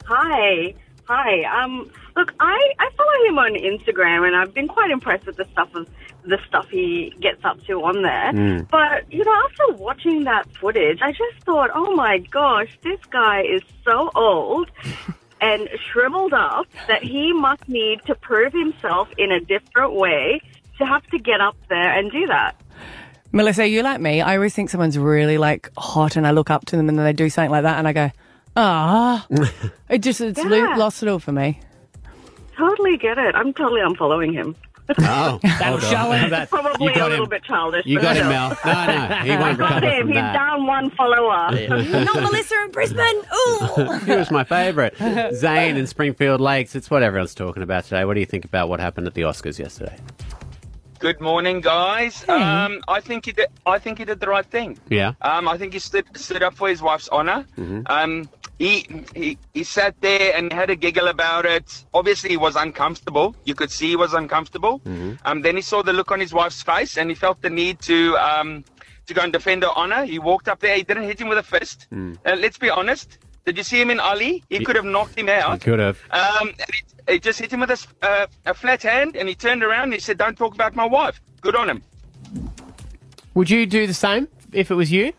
Hi. 0.05 0.75
Hi. 1.09 1.63
Um, 1.63 1.91
look, 2.17 2.35
I, 2.39 2.73
I 2.79 2.91
follow 2.99 3.29
him 3.29 3.39
on 3.39 3.55
Instagram 3.55 4.27
and 4.27 4.37
I've 4.37 4.53
been 4.53 4.69
quite 4.69 4.91
impressed 4.91 5.25
with 5.25 5.37
the 5.37 5.47
stuff 5.53 5.75
of 5.75 5.89
the 6.25 6.39
stuff 6.47 6.69
he 6.69 7.15
gets 7.21 7.45
up 7.45 7.63
to 7.67 7.83
on 7.83 8.03
there. 8.03 8.33
Mm. 8.33 8.69
But, 8.71 9.13
you 9.13 9.25
know, 9.25 9.35
after 9.45 9.83
watching 9.83 10.25
that 10.25 10.47
footage, 10.57 11.01
I 11.03 11.11
just 11.13 11.45
thought, 11.45 11.71
oh 11.75 11.95
my 11.97 12.19
gosh, 12.19 12.69
this 12.83 13.01
guy 13.11 13.43
is 13.43 13.63
so 13.85 14.11
old 14.15 14.71
and 15.41 15.69
shriveled 15.91 16.33
up 16.33 16.67
that 16.87 17.03
he 17.03 17.33
must 17.33 17.69
need 17.69 18.01
to 18.07 18.15
prove 18.15 18.53
himself 18.53 19.09
in 19.19 19.33
a 19.33 19.41
different 19.41 19.95
way 19.95 20.41
to 20.79 20.87
have 20.87 21.05
to 21.09 21.19
get 21.19 21.41
up 21.41 21.57
there 21.69 21.99
and 21.99 22.11
do 22.13 22.27
that. 22.27 22.55
Melissa, 23.33 23.67
you 23.67 23.83
like 23.83 24.01
me? 24.01 24.21
I 24.21 24.37
always 24.37 24.55
think 24.55 24.71
someone's 24.71 24.99
really 24.99 25.39
like 25.39 25.71
hot, 25.77 26.17
and 26.17 26.27
I 26.27 26.33
look 26.33 26.51
up 26.51 26.67
to 26.67 26.77
them, 26.77 26.89
and 26.89 26.99
then 26.99 27.05
they 27.05 27.13
do 27.15 27.31
something 27.31 27.51
like 27.51 27.63
that, 27.63 27.79
and 27.79 27.89
I 27.89 27.93
go, 27.93 28.11
ah. 28.57 29.27
it 29.89 29.99
just 29.99 30.21
it's 30.21 30.43
lo- 30.45 30.57
Yeah. 30.57 30.77
lost 30.77 31.03
it 31.03 31.09
all 31.09 31.19
for 31.19 31.33
me. 31.33 31.59
Totally 32.57 32.97
get 32.99 33.17
it. 33.19 33.35
I'm 33.35 33.53
totally 33.55 33.81
unfollowing 33.81 34.33
him. 34.35 34.55
Oh, 34.99 35.39
that'll 35.43 35.79
hold 35.79 35.85
on. 35.85 35.91
show 35.91 36.11
him. 36.13 36.31
That- 36.31 36.51
Probably 36.51 36.87
you 36.89 36.95
got 36.95 37.07
a 37.07 37.11
little 37.11 37.25
him. 37.25 37.31
bit 37.31 37.45
childish. 37.45 37.87
You 37.87 37.99
but 37.99 38.03
got 38.03 38.17
him. 38.17 38.29
Mel. 38.29 38.59
No, 38.65 38.73
no, 39.09 39.15
he 39.17 39.31
won't 39.37 39.59
Got 39.59 39.75
recover 39.83 39.87
him. 39.87 39.99
from 40.01 40.09
He's 40.09 40.17
that. 40.17 40.33
down 40.33 40.67
one 40.67 40.91
follower. 40.91 41.51
Not 42.05 42.23
Melissa 42.23 42.55
in 42.65 42.71
Brisbane. 42.73 43.03
Ooh. 43.07 43.99
he 44.05 44.17
was 44.17 44.31
my 44.31 44.45
favourite. 44.45 44.95
Zane 45.35 45.77
in 45.77 45.87
Springfield 45.87 46.41
Lakes. 46.41 46.75
It's 46.75 46.91
what 46.91 47.03
everyone's 47.03 47.35
talking 47.35 47.63
about 47.63 47.85
today. 47.85 48.05
What 48.05 48.15
do 48.15 48.21
you 48.21 48.27
think 48.27 48.45
about 48.45 48.69
what 48.69 48.81
happened 48.81 49.07
at 49.07 49.15
the 49.15 49.23
Oscars 49.23 49.59
yesterday? 49.59 49.97
Good 50.99 51.21
morning, 51.21 51.61
guys. 51.61 52.25
Um, 52.29 52.81
I 52.87 53.01
think 53.01 53.27
he 53.27 53.33
did. 53.33 53.49
I 53.67 53.79
think 53.81 53.99
he 53.99 54.05
did 54.05 54.21
the 54.21 54.29
right 54.29 54.47
thing. 54.47 54.79
Yeah. 54.89 55.15
Um, 55.21 55.49
I 55.49 55.59
think 55.59 55.73
he 55.73 55.81
stood 55.81 56.05
stood 56.17 56.45
up 56.45 56.55
for 56.55 56.69
his 56.69 56.81
wife's 56.81 57.09
honor. 57.09 57.45
Mhm. 57.59 57.83
Um, 57.91 58.29
he, 58.63 59.05
he 59.15 59.39
he 59.55 59.63
sat 59.65 59.95
there 60.01 60.27
and 60.37 60.53
had 60.53 60.71
a 60.71 60.77
giggle 60.77 61.09
about 61.09 61.45
it. 61.57 61.67
Obviously, 61.93 62.31
he 62.31 62.37
was 62.37 62.55
uncomfortable. 62.57 63.35
You 63.45 63.55
could 63.55 63.71
see 63.71 63.89
he 63.89 63.97
was 63.97 64.13
uncomfortable. 64.15 64.75
Mm-hmm. 64.81 65.13
Um, 65.29 65.43
then 65.43 65.57
he 65.57 65.63
saw 65.63 65.83
the 65.83 65.93
look 65.93 66.11
on 66.13 66.21
his 66.21 66.33
wife's 66.33 66.63
face, 66.63 66.97
and 66.99 67.11
he 67.11 67.17
felt 67.25 67.43
the 67.43 67.51
need 67.51 67.81
to 67.91 68.17
um, 68.19 68.65
to 69.07 69.15
go 69.15 69.23
and 69.23 69.33
defend 69.33 69.65
her 69.65 69.73
honor. 69.75 70.05
He 70.05 70.19
walked 70.19 70.47
up 70.49 70.61
there. 70.61 70.77
He 70.77 70.85
didn't 70.85 71.05
hit 71.05 71.21
him 71.21 71.29
with 71.29 71.39
a 71.39 71.43
fist. 71.43 71.87
Mm. 71.93 72.19
Uh, 72.25 72.37
let's 72.39 72.59
be 72.59 72.71
honest. 72.71 73.19
Did 73.45 73.59
you 73.59 73.65
see 73.65 73.81
him 73.81 73.91
in 73.91 73.99
Ali? 73.99 74.45
He 74.49 74.65
could 74.65 74.77
have 74.77 74.85
knocked 74.85 75.19
him 75.19 75.29
out. 75.29 75.55
He 75.55 75.59
could 75.71 75.81
have. 75.81 75.99
Um, 76.13 76.49
and 76.51 76.71
he, 76.73 77.15
he 77.15 77.19
just 77.19 77.41
hit 77.41 77.53
him 77.53 77.59
with 77.59 77.71
a, 77.71 77.79
s- 77.83 77.89
uh, 78.01 78.27
a 78.47 78.55
flat 78.55 78.83
hand, 78.85 79.17
and 79.17 79.29
he 79.29 79.35
turned 79.35 79.65
around 79.65 79.85
and 79.91 79.95
he 79.95 79.99
said, 79.99 80.17
"Don't 80.19 80.39
talk 80.39 80.55
about 80.55 80.77
my 80.77 80.85
wife." 80.87 81.21
Good 81.41 81.57
on 81.57 81.69
him. 81.69 81.83
Would 83.35 83.51
you 83.51 83.67
do 83.67 83.89
the 83.89 83.95
same 83.95 84.29
if 84.53 84.71
it 84.71 84.77
was 84.77 84.93
you? 84.93 85.13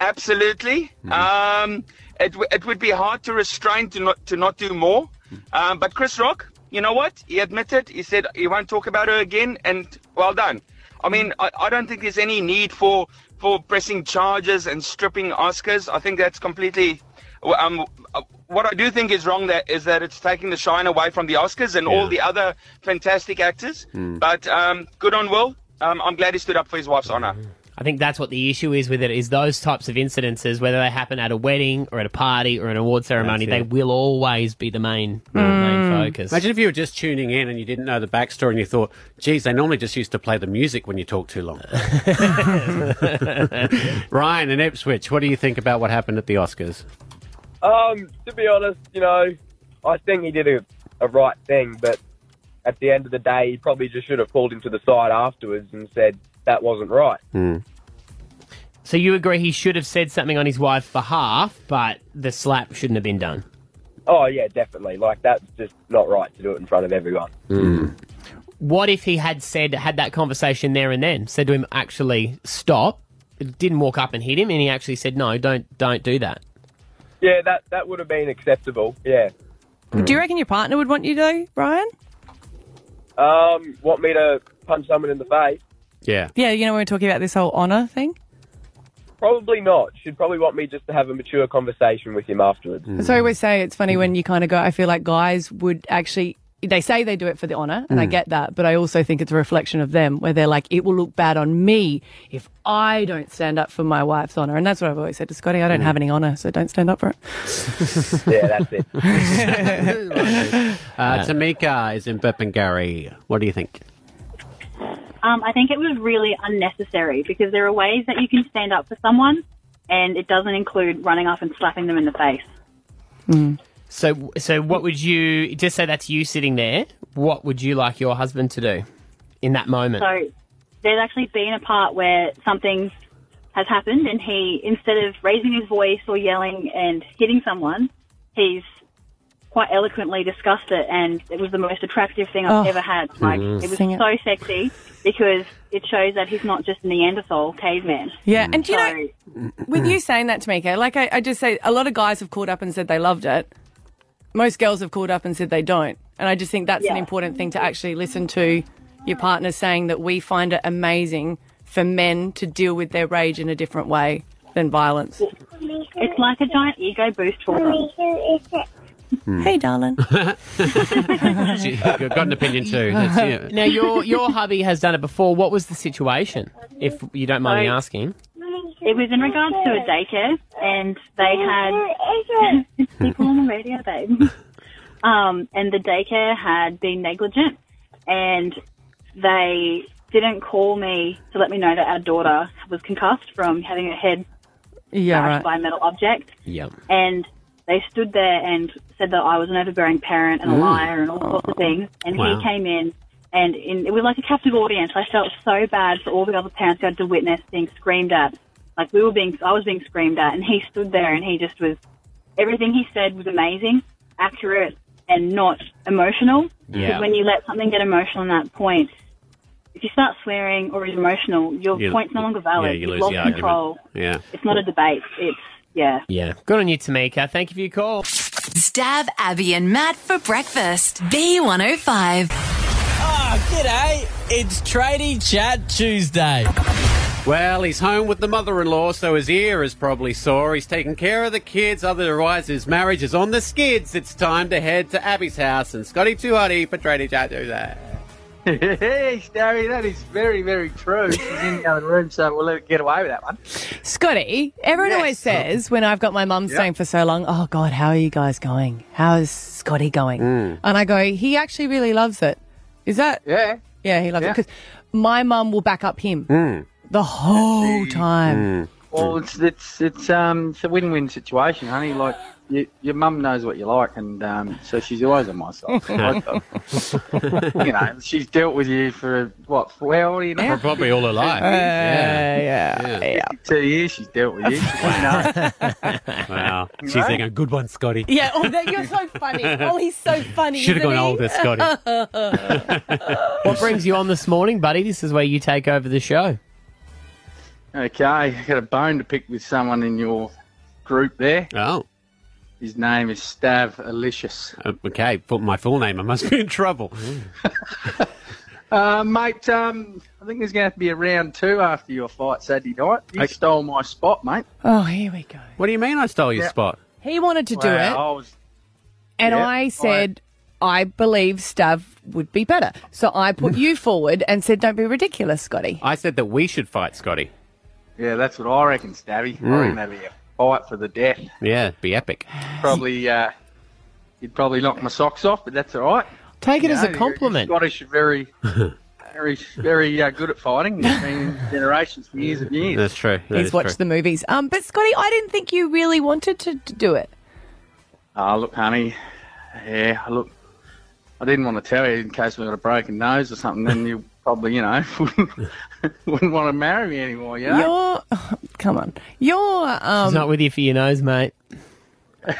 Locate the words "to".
3.24-3.32, 3.90-4.00, 4.26-4.36, 40.12-40.18, 48.24-48.34, 54.62-54.70, 66.36-66.42, 71.48-71.52, 81.16-81.46, 84.12-84.40, 90.88-90.92, 105.28-105.34, 128.52-128.60, 150.42-150.48, 157.50-157.62, 158.28-158.62, 162.32-162.46, 179.64-179.72, 191.32-191.38, 206.98-207.06, 244.50-244.60, 244.90-245.04, 298.98-299.04, 310.62-310.64, 310.72-310.78, 317.46-317.54, 346.40-346.58, 346.58-346.72, 351.62-351.66, 356.48-356.52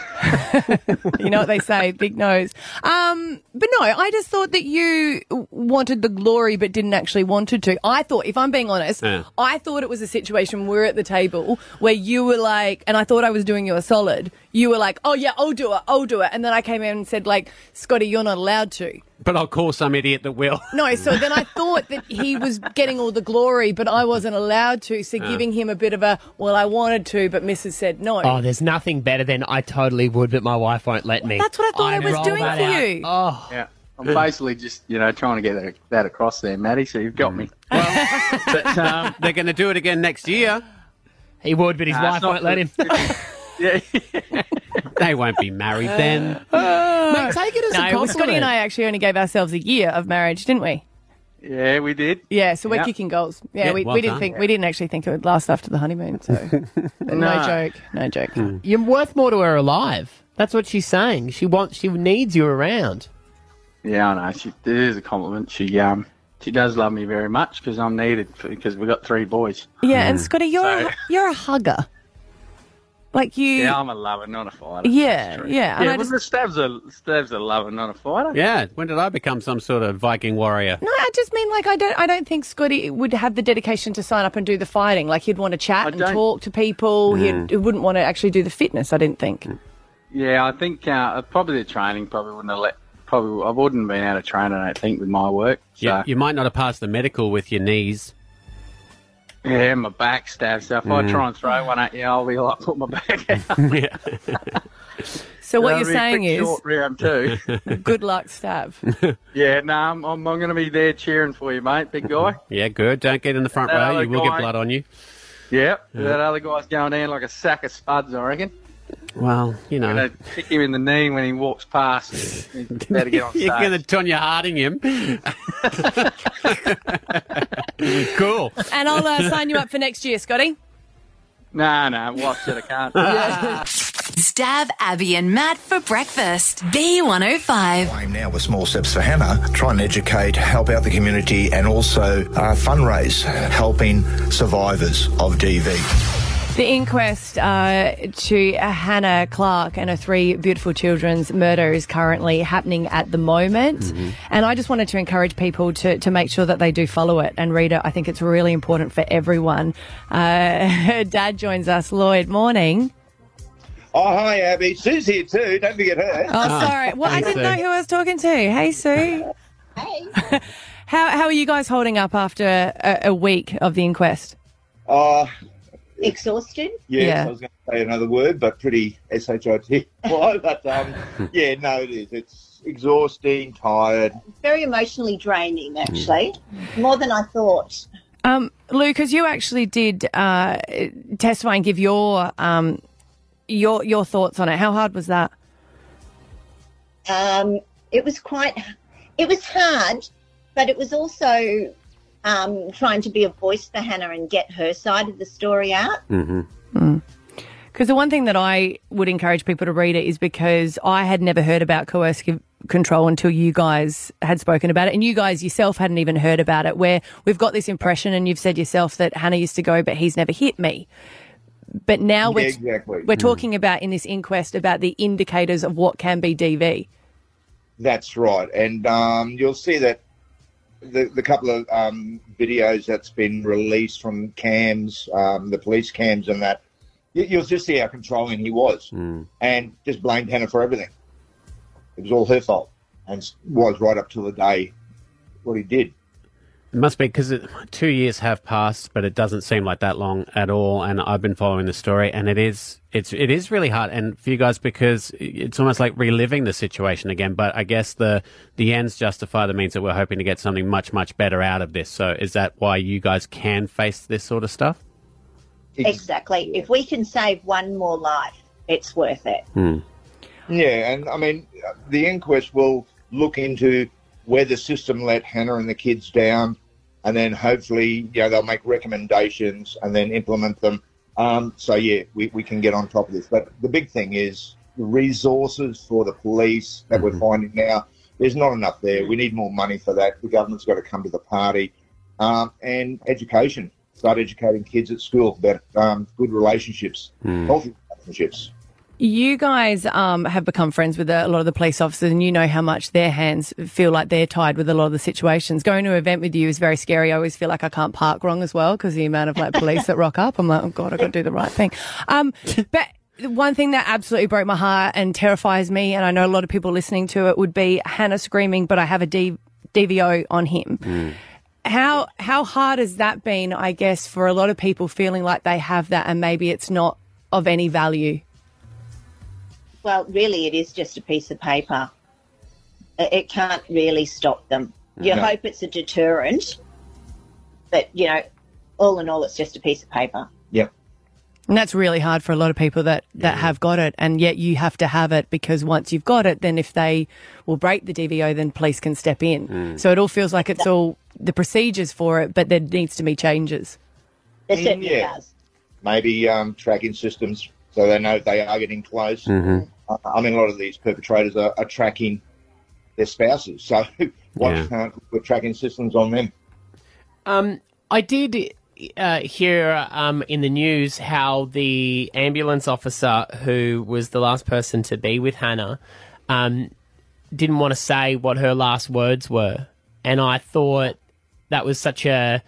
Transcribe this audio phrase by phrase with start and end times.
[1.21, 2.53] you know what they say, big nose.
[2.83, 5.21] Um, but no, I just thought that you
[5.53, 7.79] wanted the glory, but didn't actually wanted to.
[7.85, 9.23] I thought, if I'm being honest, Yeah.
[9.39, 12.97] I thought it was a situation we're at the table where you were like, and
[12.97, 14.33] I thought I was doing you a solid.
[14.57, 16.81] You were like, oh yeah, I'll do it, I'll do it, and then I came
[16.83, 19.01] in and said like, Scotty, you're not allowed to.
[19.23, 20.61] But I'll call some idiot that will.
[20.73, 24.35] No, so then I thought that he was getting all the glory, but I wasn't
[24.35, 25.03] allowed to.
[25.05, 25.29] So Yeah.
[25.29, 27.73] giving him a bit of a, well, I wanted to, but Mrs.
[27.75, 28.23] said no.
[28.23, 31.37] Oh, there's nothing better than I totally would, but my wife won't let me.
[31.39, 32.83] That's what I thought I was roll doing that for out.
[32.89, 33.01] you.
[33.05, 33.67] Oh, Yeah.
[33.99, 36.85] I'm basically just, you know, trying to get that, that across there, Maddie.
[36.87, 37.51] So you've got me.
[37.71, 40.63] but um, they're going to do it again next year.
[41.41, 42.71] He would, but his Nah, wife won't let him.
[43.59, 43.81] Yeah.
[44.99, 46.45] They won't be married then.
[46.53, 47.13] Ah.
[47.15, 48.11] Mate, take it as a no, compliment.
[48.11, 50.85] Scotty and I actually only gave ourselves a year of marriage, didn't we?
[51.43, 52.21] Yeah, we did.
[52.31, 52.85] Yeah, so we're Yeah.
[52.85, 53.41] kicking goals.
[53.53, 54.21] Yeah, Yeah, we, well we didn't done.
[54.21, 56.21] think we didn't actually think it would last after the honeymoon.
[56.23, 56.33] So
[57.01, 57.15] no.
[57.15, 57.47] No.
[57.47, 58.31] joke, no joke.
[58.33, 58.59] Hmm.
[58.63, 60.23] You're worth more to her alive.
[60.37, 61.31] That's what she's saying.
[61.31, 63.09] She wants, she needs you around.
[63.85, 64.37] Yeah, I know.
[64.37, 65.51] She, it is a compliment.
[65.51, 66.07] She um
[66.41, 69.69] she does love me very much because I'm needed because we've got three boys.
[69.83, 70.25] Yeah, and hmm.
[70.25, 71.87] Scotty, you're So- a, you're a hugger.
[73.15, 73.47] Like you.
[73.63, 74.89] Yeah, I'm a lover, not a fighter.
[74.91, 77.95] Yeah, yeah, and Yeah, I but just- the Stav's a Stav's a lover, not a
[77.95, 78.33] fighter.
[78.35, 78.67] Yeah.
[78.75, 80.77] When did I become some sort of Viking warrior?
[80.83, 81.99] No, I just mean like I don't.
[81.99, 85.09] I don't think Scotty would have the dedication to sign up and do the fighting.
[85.09, 87.15] Like he'd want to chat and don't- talk to people.
[87.15, 88.93] He'd, he wouldn't want to actually do the fitness.
[88.93, 89.47] I didn't think.
[90.13, 92.77] Yeah, I think uh, probably the training probably wouldn't have let.
[93.07, 94.53] Probably I wouldn't have been able to train.
[94.53, 95.61] I don't think with my work.
[95.75, 98.13] So, You, you might not have passed the medical with your knees.
[99.47, 100.63] Yeah, my back stab.
[100.63, 101.11] So if I Mm.
[101.11, 103.59] try and throw one at you, I'll be like, put my back out.
[103.73, 103.97] yeah.
[105.41, 107.37] So what That'll you're saying is, short round two.
[107.85, 109.17] good luck, Stav.
[109.33, 112.35] yeah, no, I'm, I'm, I'm going to be there cheering for you, mate, big guy.
[112.51, 112.99] Yeah, good.
[113.01, 114.01] Don't get in the front That row.
[114.01, 114.83] You will get blood on you.
[115.51, 118.51] Yep, that other guy's going down like a sack of spuds, I reckon.
[119.17, 119.89] Well, you know.
[119.89, 122.13] I'm going to kick him in the knee when he walks past.
[122.91, 123.33] Better get on.
[123.35, 124.79] You're going to Tonya Harding him.
[128.17, 128.53] cool.
[128.73, 130.57] and I'll uh, sign you up for next year, Scotty.
[131.53, 132.95] No, no, wife said I can't.
[134.17, 136.59] Stav Abby and Matt for breakfast.
[136.65, 137.91] B105.
[137.91, 141.67] I'm now with Small Steps for Hannah, try and educate, help out the community, and
[141.67, 146.26] also uh, fundraise, helping survivors of DV.
[146.57, 152.87] The inquest uh, to Hannah Clarke and her three beautiful children's murder is currently happening
[152.87, 153.93] at the moment.
[154.31, 157.21] And I just wanted to encourage people to, to make sure that they do follow
[157.21, 157.83] it and read it.
[157.85, 159.75] I think it's really important for everyone.
[160.11, 161.93] Uh, her dad joins us.
[161.93, 162.91] Lloyd, morning.
[163.93, 164.75] Oh, hi, Abby.
[164.75, 165.59] Sue's here too.
[165.59, 166.25] Don't forget her.
[166.31, 166.95] Oh, sorry.
[166.95, 167.43] Well, I didn't Sue.
[167.43, 168.29] know who I was talking to.
[168.29, 169.31] Hey, Sue.
[169.77, 170.07] Hey.
[170.87, 174.37] how, how are you guys holding up after a, a week of the inquest?
[174.89, 175.29] Oh,
[175.99, 176.73] Exhausted?
[176.89, 177.25] yes, Yeah.
[177.25, 179.87] I was going to say another word, but pretty S-H-I-T.
[180.03, 180.39] Why?
[180.39, 180.95] But um,
[181.33, 182.13] yeah, no, it is.
[182.13, 184.13] It's exhausting, tired.
[184.43, 186.35] Very emotionally draining, actually.
[186.77, 187.87] More than I thought.
[188.25, 190.59] Um, Lou, because you actually did uh,
[191.19, 192.83] testify and give your um,
[193.49, 194.57] your your thoughts on it.
[194.59, 195.31] How hard was that?
[197.09, 197.61] Um,
[197.93, 198.57] it was quite,
[199.17, 200.09] it was hard,
[200.55, 201.73] but it was also
[202.27, 205.73] um, trying to be a voice for Hannah and get her side of the story
[205.73, 206.01] out.
[206.11, 206.99] Mm-hmm.
[207.73, 211.05] Because the one thing that I would encourage people to read it is because I
[211.05, 215.15] had never heard about coercive control until you guys had spoken about it, and you
[215.15, 216.77] guys yourself hadn't even heard about it.
[216.77, 219.97] Where we've got this impression, and you've said yourself that Hannah used to go, but
[219.97, 220.89] he's never hit me.
[221.85, 223.03] But now Yeah, we're exactly.
[223.03, 226.89] we're talking about in this inquest about the indicators of what can be DV.
[227.79, 230.01] That's right, and um, you'll see that
[230.81, 236.29] the, the couple of um, videos that's been released from cams, um, the police cams,
[236.29, 236.63] and that
[237.13, 238.91] you, you'll just see how controlling he was,
[239.41, 240.91] and just blamed Hannah for everything.
[241.97, 242.71] It was all her fault,
[243.07, 244.73] and was right up till the day
[245.43, 245.95] what he did.
[246.77, 247.33] It must be because
[247.71, 250.83] two years have passed, but it doesn't seem like that long at all.
[250.83, 254.19] And I've been following the story, and it is it's it is really hard, and
[254.19, 257.33] for you guys because it's almost like reliving the situation again.
[257.33, 258.23] But I guess the
[258.57, 261.63] the ends justify the means that we're hoping to get something much much better out
[261.63, 261.89] of this.
[261.89, 264.85] So is that why you guys can face this sort of stuff?
[265.79, 266.51] Exactly.
[266.55, 268.37] If we can save one more life,
[268.69, 269.45] it's worth it.
[269.55, 269.79] Hmm.
[270.51, 271.47] Yeah, and I mean,
[271.89, 273.89] the inquest will look into
[274.27, 276.59] where the system let Hannah and the kids down,
[277.07, 280.83] and then hopefully, you know, they'll make recommendations and then implement them.
[281.17, 283.29] Um, so yeah, we, we can get on top of this.
[283.29, 287.87] But the big thing is the resources for the police that we're finding now.
[288.19, 289.07] There's not enough there.
[289.07, 290.21] We need more money for that.
[290.21, 291.73] The government's got to come to the party,
[292.19, 293.71] um, and education.
[293.93, 297.13] Start educating kids at school about um, good relationships,
[297.47, 298.51] healthy relationships.
[298.99, 302.33] You guys um, have become friends with a lot of the police officers, and you
[302.33, 305.63] know how much their hands feel like they're tied with a lot of the situations.
[305.63, 307.13] Going to an event with you is very scary.
[307.13, 309.53] I always feel like I can't park wrong as well because the amount of like
[309.53, 310.39] police that rock up.
[310.39, 311.73] I'm like, oh god, I've got to do the right thing.
[312.09, 312.33] Um,
[312.71, 312.89] but
[313.21, 316.43] one thing that absolutely broke my heart and terrifies me, and I know a lot
[316.43, 319.37] of people listening to it, would be Hannah screaming, "But I have a D-
[319.75, 321.15] DVO on him."
[321.67, 323.53] How how hard has that been?
[323.53, 326.71] I guess for a lot of people feeling like they have that, and maybe it's
[326.71, 326.97] not
[327.31, 328.21] of any value.
[329.87, 331.89] Well, really, it is just a piece of paper.
[332.99, 334.73] It it can't really stop them.
[335.01, 335.23] You No.
[335.23, 336.57] hope it's a deterrent,
[337.71, 338.21] but you know,
[338.79, 340.29] all in all, it's just a piece of paper.
[340.51, 340.73] Yep.
[341.47, 343.95] And that's really hard for a lot of people that, that have got it.
[343.97, 347.07] And yet you have to have it because once you've got it, then if they
[347.47, 349.47] will break the DVO, then police can step in.
[349.47, 349.79] Mm.
[349.81, 353.05] So it all feels like it's all the procedures for it, but there needs to
[353.05, 353.79] be changes.
[354.49, 355.15] It certainly yeah.
[355.15, 355.31] does.
[355.85, 359.27] Maybe um, tracking systems so they know they are getting close.
[359.27, 359.69] Mhm.
[359.89, 362.21] I mean, a lot of these perpetrators are, are tracking
[362.97, 363.63] their spouses.
[363.63, 363.85] So
[364.35, 364.67] why Yeah.
[364.67, 366.33] can't we put tracking systems on them?
[367.25, 368.55] Um, I did
[368.97, 374.83] uh, hear um, in the news how the ambulance officer who was the last person
[374.85, 375.79] to be with Hannah
[376.29, 376.71] um,
[377.35, 379.67] didn't want to say what her last words were,
[380.05, 380.97] and I thought
[381.49, 382.43] that was such a.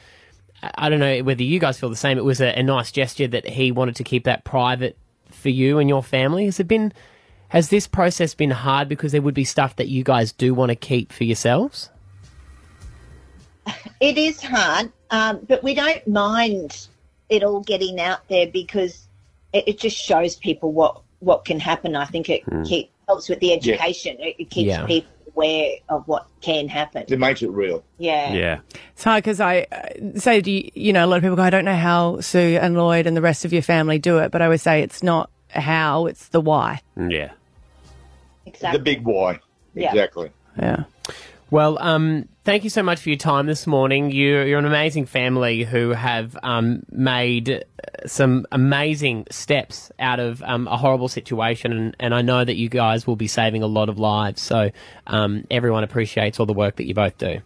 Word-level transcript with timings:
I 0.63 0.89
don't 0.89 0.99
know 0.99 1.21
whether 1.21 1.43
you 1.45 1.61
guys 1.61 1.79
feel 1.79 1.89
the 1.89 1.97
same. 1.97 2.19
It 2.19 2.25
was 2.25 2.41
a, 2.41 2.59
a 2.59 2.63
nice 2.63 2.91
gesture 2.91 3.29
that 3.29 3.47
he 3.47 3.71
wanted 3.71 3.97
to 3.97 4.05
keep 4.05 4.25
that 4.25 4.45
private 4.45 4.97
for 5.31 5.51
you 5.51 5.79
and 5.79 5.89
your 5.89 6.03
family. 6.03 6.47
Has 6.47 6.59
it 6.59 6.67
been? 6.69 6.93
Has 7.49 7.71
this 7.71 7.87
process 7.87 8.35
been 8.35 8.51
hard 8.51 8.89
because 8.89 9.13
there 9.13 9.23
would 9.23 9.35
be 9.35 9.45
stuff 9.45 9.77
that 9.77 9.89
you 9.89 10.05
guys 10.05 10.33
do 10.33 10.53
want 10.55 10.69
to 10.71 10.77
keep 10.77 11.13
for 11.13 11.25
yourselves? 11.25 11.91
It 14.01 14.17
is 14.17 14.43
hard, 14.43 14.93
um, 15.11 15.41
but 15.49 15.63
we 15.63 15.75
don't 15.75 16.07
mind 16.07 16.89
it 17.29 17.43
all 17.43 17.61
getting 17.61 18.01
out 18.01 18.27
there 18.29 18.47
because 18.47 19.07
it, 19.53 19.65
it 19.69 19.79
just 19.79 19.97
shows 19.97 20.37
people 20.37 20.73
what 20.73 21.01
what 21.21 21.45
can 21.45 21.59
happen. 21.61 21.97
I 21.97 22.05
think 22.05 22.29
it 22.31 22.45
Hmm. 22.45 22.63
keep, 22.63 22.91
helps 23.09 23.29
with 23.29 23.41
the 23.41 23.53
education. 23.53 24.17
It, 24.21 24.37
it 24.39 24.51
keeps 24.51 24.69
Yeah. 24.69 24.87
people 24.87 25.11
aware 25.35 25.73
of 25.89 26.07
what 26.07 26.27
can 26.41 26.69
happen. 26.69 27.05
It 27.09 27.19
makes 27.19 27.43
it 27.43 27.51
real. 27.51 27.83
Yeah. 27.99 28.33
Yeah. 28.33 28.59
It's 28.93 29.03
hard 29.05 29.25
because 29.25 29.41
I 29.41 29.67
uh, 29.73 30.19
say, 30.19 30.41
do 30.41 30.53
you, 30.53 30.71
you 30.75 30.93
know, 30.93 31.05
a 31.05 31.09
lot 31.09 31.17
of 31.17 31.23
people 31.23 31.37
go, 31.37 31.43
I 31.43 31.51
don't 31.51 31.65
know 31.65 31.75
how 31.77 32.21
Sue 32.21 32.57
and 32.61 32.77
Lloyd 32.77 33.07
and 33.07 33.17
the 33.17 33.21
rest 33.21 33.45
of 33.45 33.53
your 33.53 33.63
family 33.63 33.99
do 33.99 34.19
it, 34.19 34.31
but 34.31 34.41
I 34.43 34.45
always 34.45 34.63
say 34.63 34.81
it's 34.83 35.03
not 35.03 35.29
how, 35.49 36.07
it's 36.07 36.29
the 36.29 36.41
why. 36.41 36.81
Yeah. 36.97 37.31
Exactly. 38.49 38.79
The 38.79 38.83
big 38.83 39.05
why. 39.05 39.41
Yeah. 39.75 39.91
Exactly. 39.91 40.31
Yeah. 40.59 40.85
Well, 41.51 41.79
um, 41.81 42.29
thank 42.45 42.65
you 42.65 42.71
so 42.71 42.83
much 42.83 43.01
for 43.01 43.09
your 43.09 43.19
time 43.19 43.47
this 43.47 43.67
morning. 43.67 44.11
You're, 44.11 44.47
you're 44.47 44.59
an 44.59 44.67
amazing 44.67 45.07
family 45.07 45.65
who 45.65 45.91
have 45.91 46.37
um, 46.43 46.83
made 46.91 47.51
uh, 47.51 48.07
some 48.07 48.47
amazing 48.53 49.27
steps 49.31 49.91
out 49.99 50.21
of 50.21 50.43
um, 50.43 50.69
a 50.69 50.77
horrible 50.77 51.09
situation, 51.09 51.73
and, 51.73 51.97
and 51.99 52.15
I 52.15 52.21
know 52.21 52.45
that 52.45 52.57
you 52.57 52.69
guys 52.69 53.07
will 53.07 53.17
be 53.17 53.29
saving 53.29 53.63
a 53.63 53.67
lot 53.67 53.89
of 53.89 53.99
lives. 53.99 54.43
So 54.43 54.71
um, 55.07 55.47
everyone 55.51 55.85
appreciates 55.85 56.39
all 56.39 56.47
the 56.47 56.53
work 56.53 56.77
that 56.77 56.87
you 56.87 56.95
both 56.95 57.17
do. 57.17 57.41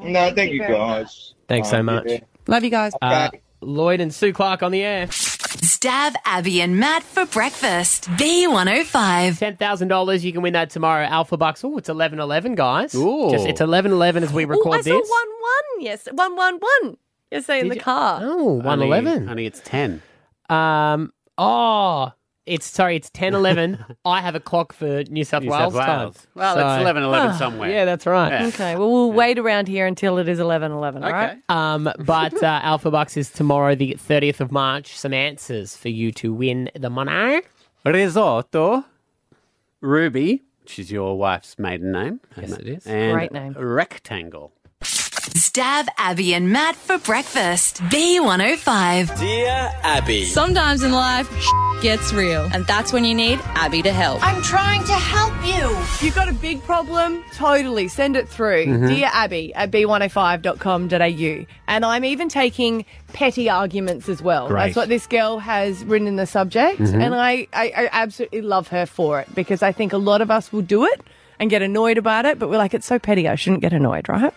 No, 0.00 0.32
thank, 0.34 0.52
you, 0.52 0.58
very 0.58 0.74
guys. 0.74 1.34
Thanks 1.48 1.70
so 1.70 1.82
much. 1.82 2.08
Love 2.46 2.64
you 2.64 2.70
guys. 2.70 2.92
Uh, 3.00 3.30
Lloyd 3.62 4.00
and 4.00 4.12
Sue 4.12 4.32
Clarke 4.32 4.62
on 4.62 4.72
the 4.72 4.82
air. 4.82 5.06
Stav 5.06 6.14
Abby 6.24 6.60
and 6.60 6.78
Matt 6.78 7.02
for 7.02 7.24
breakfast. 7.26 8.08
B105. 8.10 9.38
Ten 9.38 9.56
thousand 9.56 9.88
dollars. 9.88 10.24
You 10.24 10.32
can 10.32 10.42
win 10.42 10.52
that 10.54 10.70
tomorrow. 10.70 11.04
Alpha 11.04 11.36
Bucks. 11.36 11.64
Oh, 11.64 11.78
it's 11.78 11.88
eleven 11.88 12.18
eleven, 12.18 12.54
guys. 12.54 12.94
Ooh. 12.94 13.30
Just, 13.30 13.46
it's 13.46 13.60
eleven 13.60 13.92
eleven 13.92 14.22
as 14.22 14.32
we 14.32 14.44
record 14.44 14.78
I 14.78 14.80
saw 14.80 14.98
this. 14.98 15.08
one 15.08 15.28
one. 15.28 15.84
Yes, 15.84 16.08
one 16.12 16.36
one 16.36 16.58
one. 16.82 16.96
Yesterday 17.30 17.60
in 17.60 17.68
the 17.68 17.78
car. 17.78 18.20
Oh, 18.22 18.52
one 18.54 18.82
eleven. 18.82 19.26
Honey, 19.26 19.46
it's 19.46 19.60
10. 19.64 20.02
Um. 20.50 21.12
Oh, 21.38 22.12
it's 22.46 22.66
sorry. 22.66 22.96
It's 22.96 23.10
ten 23.10 23.34
eleven. 23.34 23.84
I 24.04 24.20
have 24.20 24.34
a 24.34 24.40
clock 24.40 24.72
for 24.72 25.04
New 25.04 25.24
South 25.24 25.42
New 25.42 25.50
Wales, 25.50 25.74
South 25.74 25.86
time. 25.86 25.98
Wales. 26.00 26.26
Well, 26.34 26.54
it's 26.58 26.84
11:11 26.98 27.14
Ah, 27.14 27.36
somewhere. 27.38 27.70
Yeah, 27.70 27.84
that's 27.84 28.06
right. 28.06 28.30
Yeah. 28.30 28.46
Okay, 28.48 28.76
well, 28.76 28.90
we'll 28.90 29.12
wait 29.12 29.38
around 29.38 29.68
here 29.68 29.86
until 29.86 30.18
it 30.18 30.28
is 30.28 30.38
11 30.40 30.72
11, 30.72 31.04
all 31.04 31.10
right? 31.12 31.38
Um, 31.48 31.90
but 32.00 32.34
uh, 32.42 32.60
Alpha 32.62 32.90
Bucks 32.90 33.16
is 33.16 33.30
tomorrow, 33.30 33.74
the 33.74 33.94
30th 33.94 34.40
of 34.40 34.50
March. 34.52 34.96
Some 34.98 35.12
answers 35.14 35.76
for 35.76 35.88
you 35.88 36.10
to 36.12 36.32
win 36.32 36.70
the 36.74 36.90
money. 36.90 37.42
Risotto, 37.84 38.84
Ruby, 39.80 40.42
which 40.62 40.78
is 40.78 40.90
your 40.92 41.18
wife's 41.18 41.58
maiden 41.58 41.92
name. 41.92 42.20
Yes, 42.36 42.52
it 42.52 42.68
is. 42.68 42.86
And 42.86 43.12
Great 43.12 43.32
name. 43.32 43.54
Rectangle. 43.54 44.52
Stav 45.22 45.86
Abby 45.98 46.34
and 46.34 46.50
Matt 46.50 46.74
for 46.74 46.98
breakfast. 46.98 47.76
B105. 47.84 49.18
Dear 49.20 49.70
Abby. 49.82 50.24
Sometimes 50.24 50.82
in 50.82 50.90
life, 50.92 51.28
gets 51.80 52.12
real, 52.12 52.48
and 52.52 52.66
that's 52.66 52.92
when 52.92 53.04
you 53.04 53.14
need 53.14 53.38
Abby 53.54 53.82
to 53.82 53.92
help. 53.92 54.20
I'm 54.26 54.42
trying 54.42 54.82
to 54.84 54.92
help 54.92 55.32
you. 55.46 56.04
You've 56.04 56.14
got 56.16 56.28
a 56.28 56.32
big 56.32 56.60
problem? 56.64 57.22
Totally. 57.34 57.86
Send 57.88 58.16
it 58.16 58.28
through. 58.28 58.66
Mhm. 58.66 58.88
Dear 58.88 59.10
Abby 59.12 59.54
at 59.54 59.70
b105.com.au. 59.70 61.46
And 61.68 61.84
I'm 61.84 62.04
even 62.04 62.28
taking 62.28 62.84
petty 63.12 63.48
arguments 63.48 64.08
as 64.08 64.20
well. 64.20 64.48
Great. 64.48 64.60
That's 64.66 64.76
what 64.76 64.88
this 64.88 65.06
girl 65.06 65.38
has 65.38 65.84
written 65.84 66.08
in 66.08 66.16
the 66.16 66.26
subject. 66.26 66.80
Mhm. 66.80 67.00
And 67.00 67.14
I, 67.14 67.46
I, 67.52 67.72
I 67.76 67.88
absolutely 67.92 68.42
love 68.42 68.68
her 68.68 68.86
for 68.86 69.20
it 69.20 69.32
because 69.36 69.62
I 69.62 69.70
think 69.72 69.92
a 69.92 69.98
lot 69.98 70.20
of 70.20 70.30
us 70.32 70.52
will 70.52 70.62
do 70.62 70.84
it 70.84 71.00
and 71.38 71.48
get 71.48 71.62
annoyed 71.62 71.96
about 71.98 72.24
it, 72.26 72.38
but 72.40 72.48
we're 72.50 72.58
like, 72.58 72.74
it's 72.74 72.86
so 72.86 72.98
petty, 72.98 73.28
I 73.28 73.36
shouldn't 73.36 73.62
get 73.62 73.72
annoyed, 73.72 74.08
right? 74.08 74.32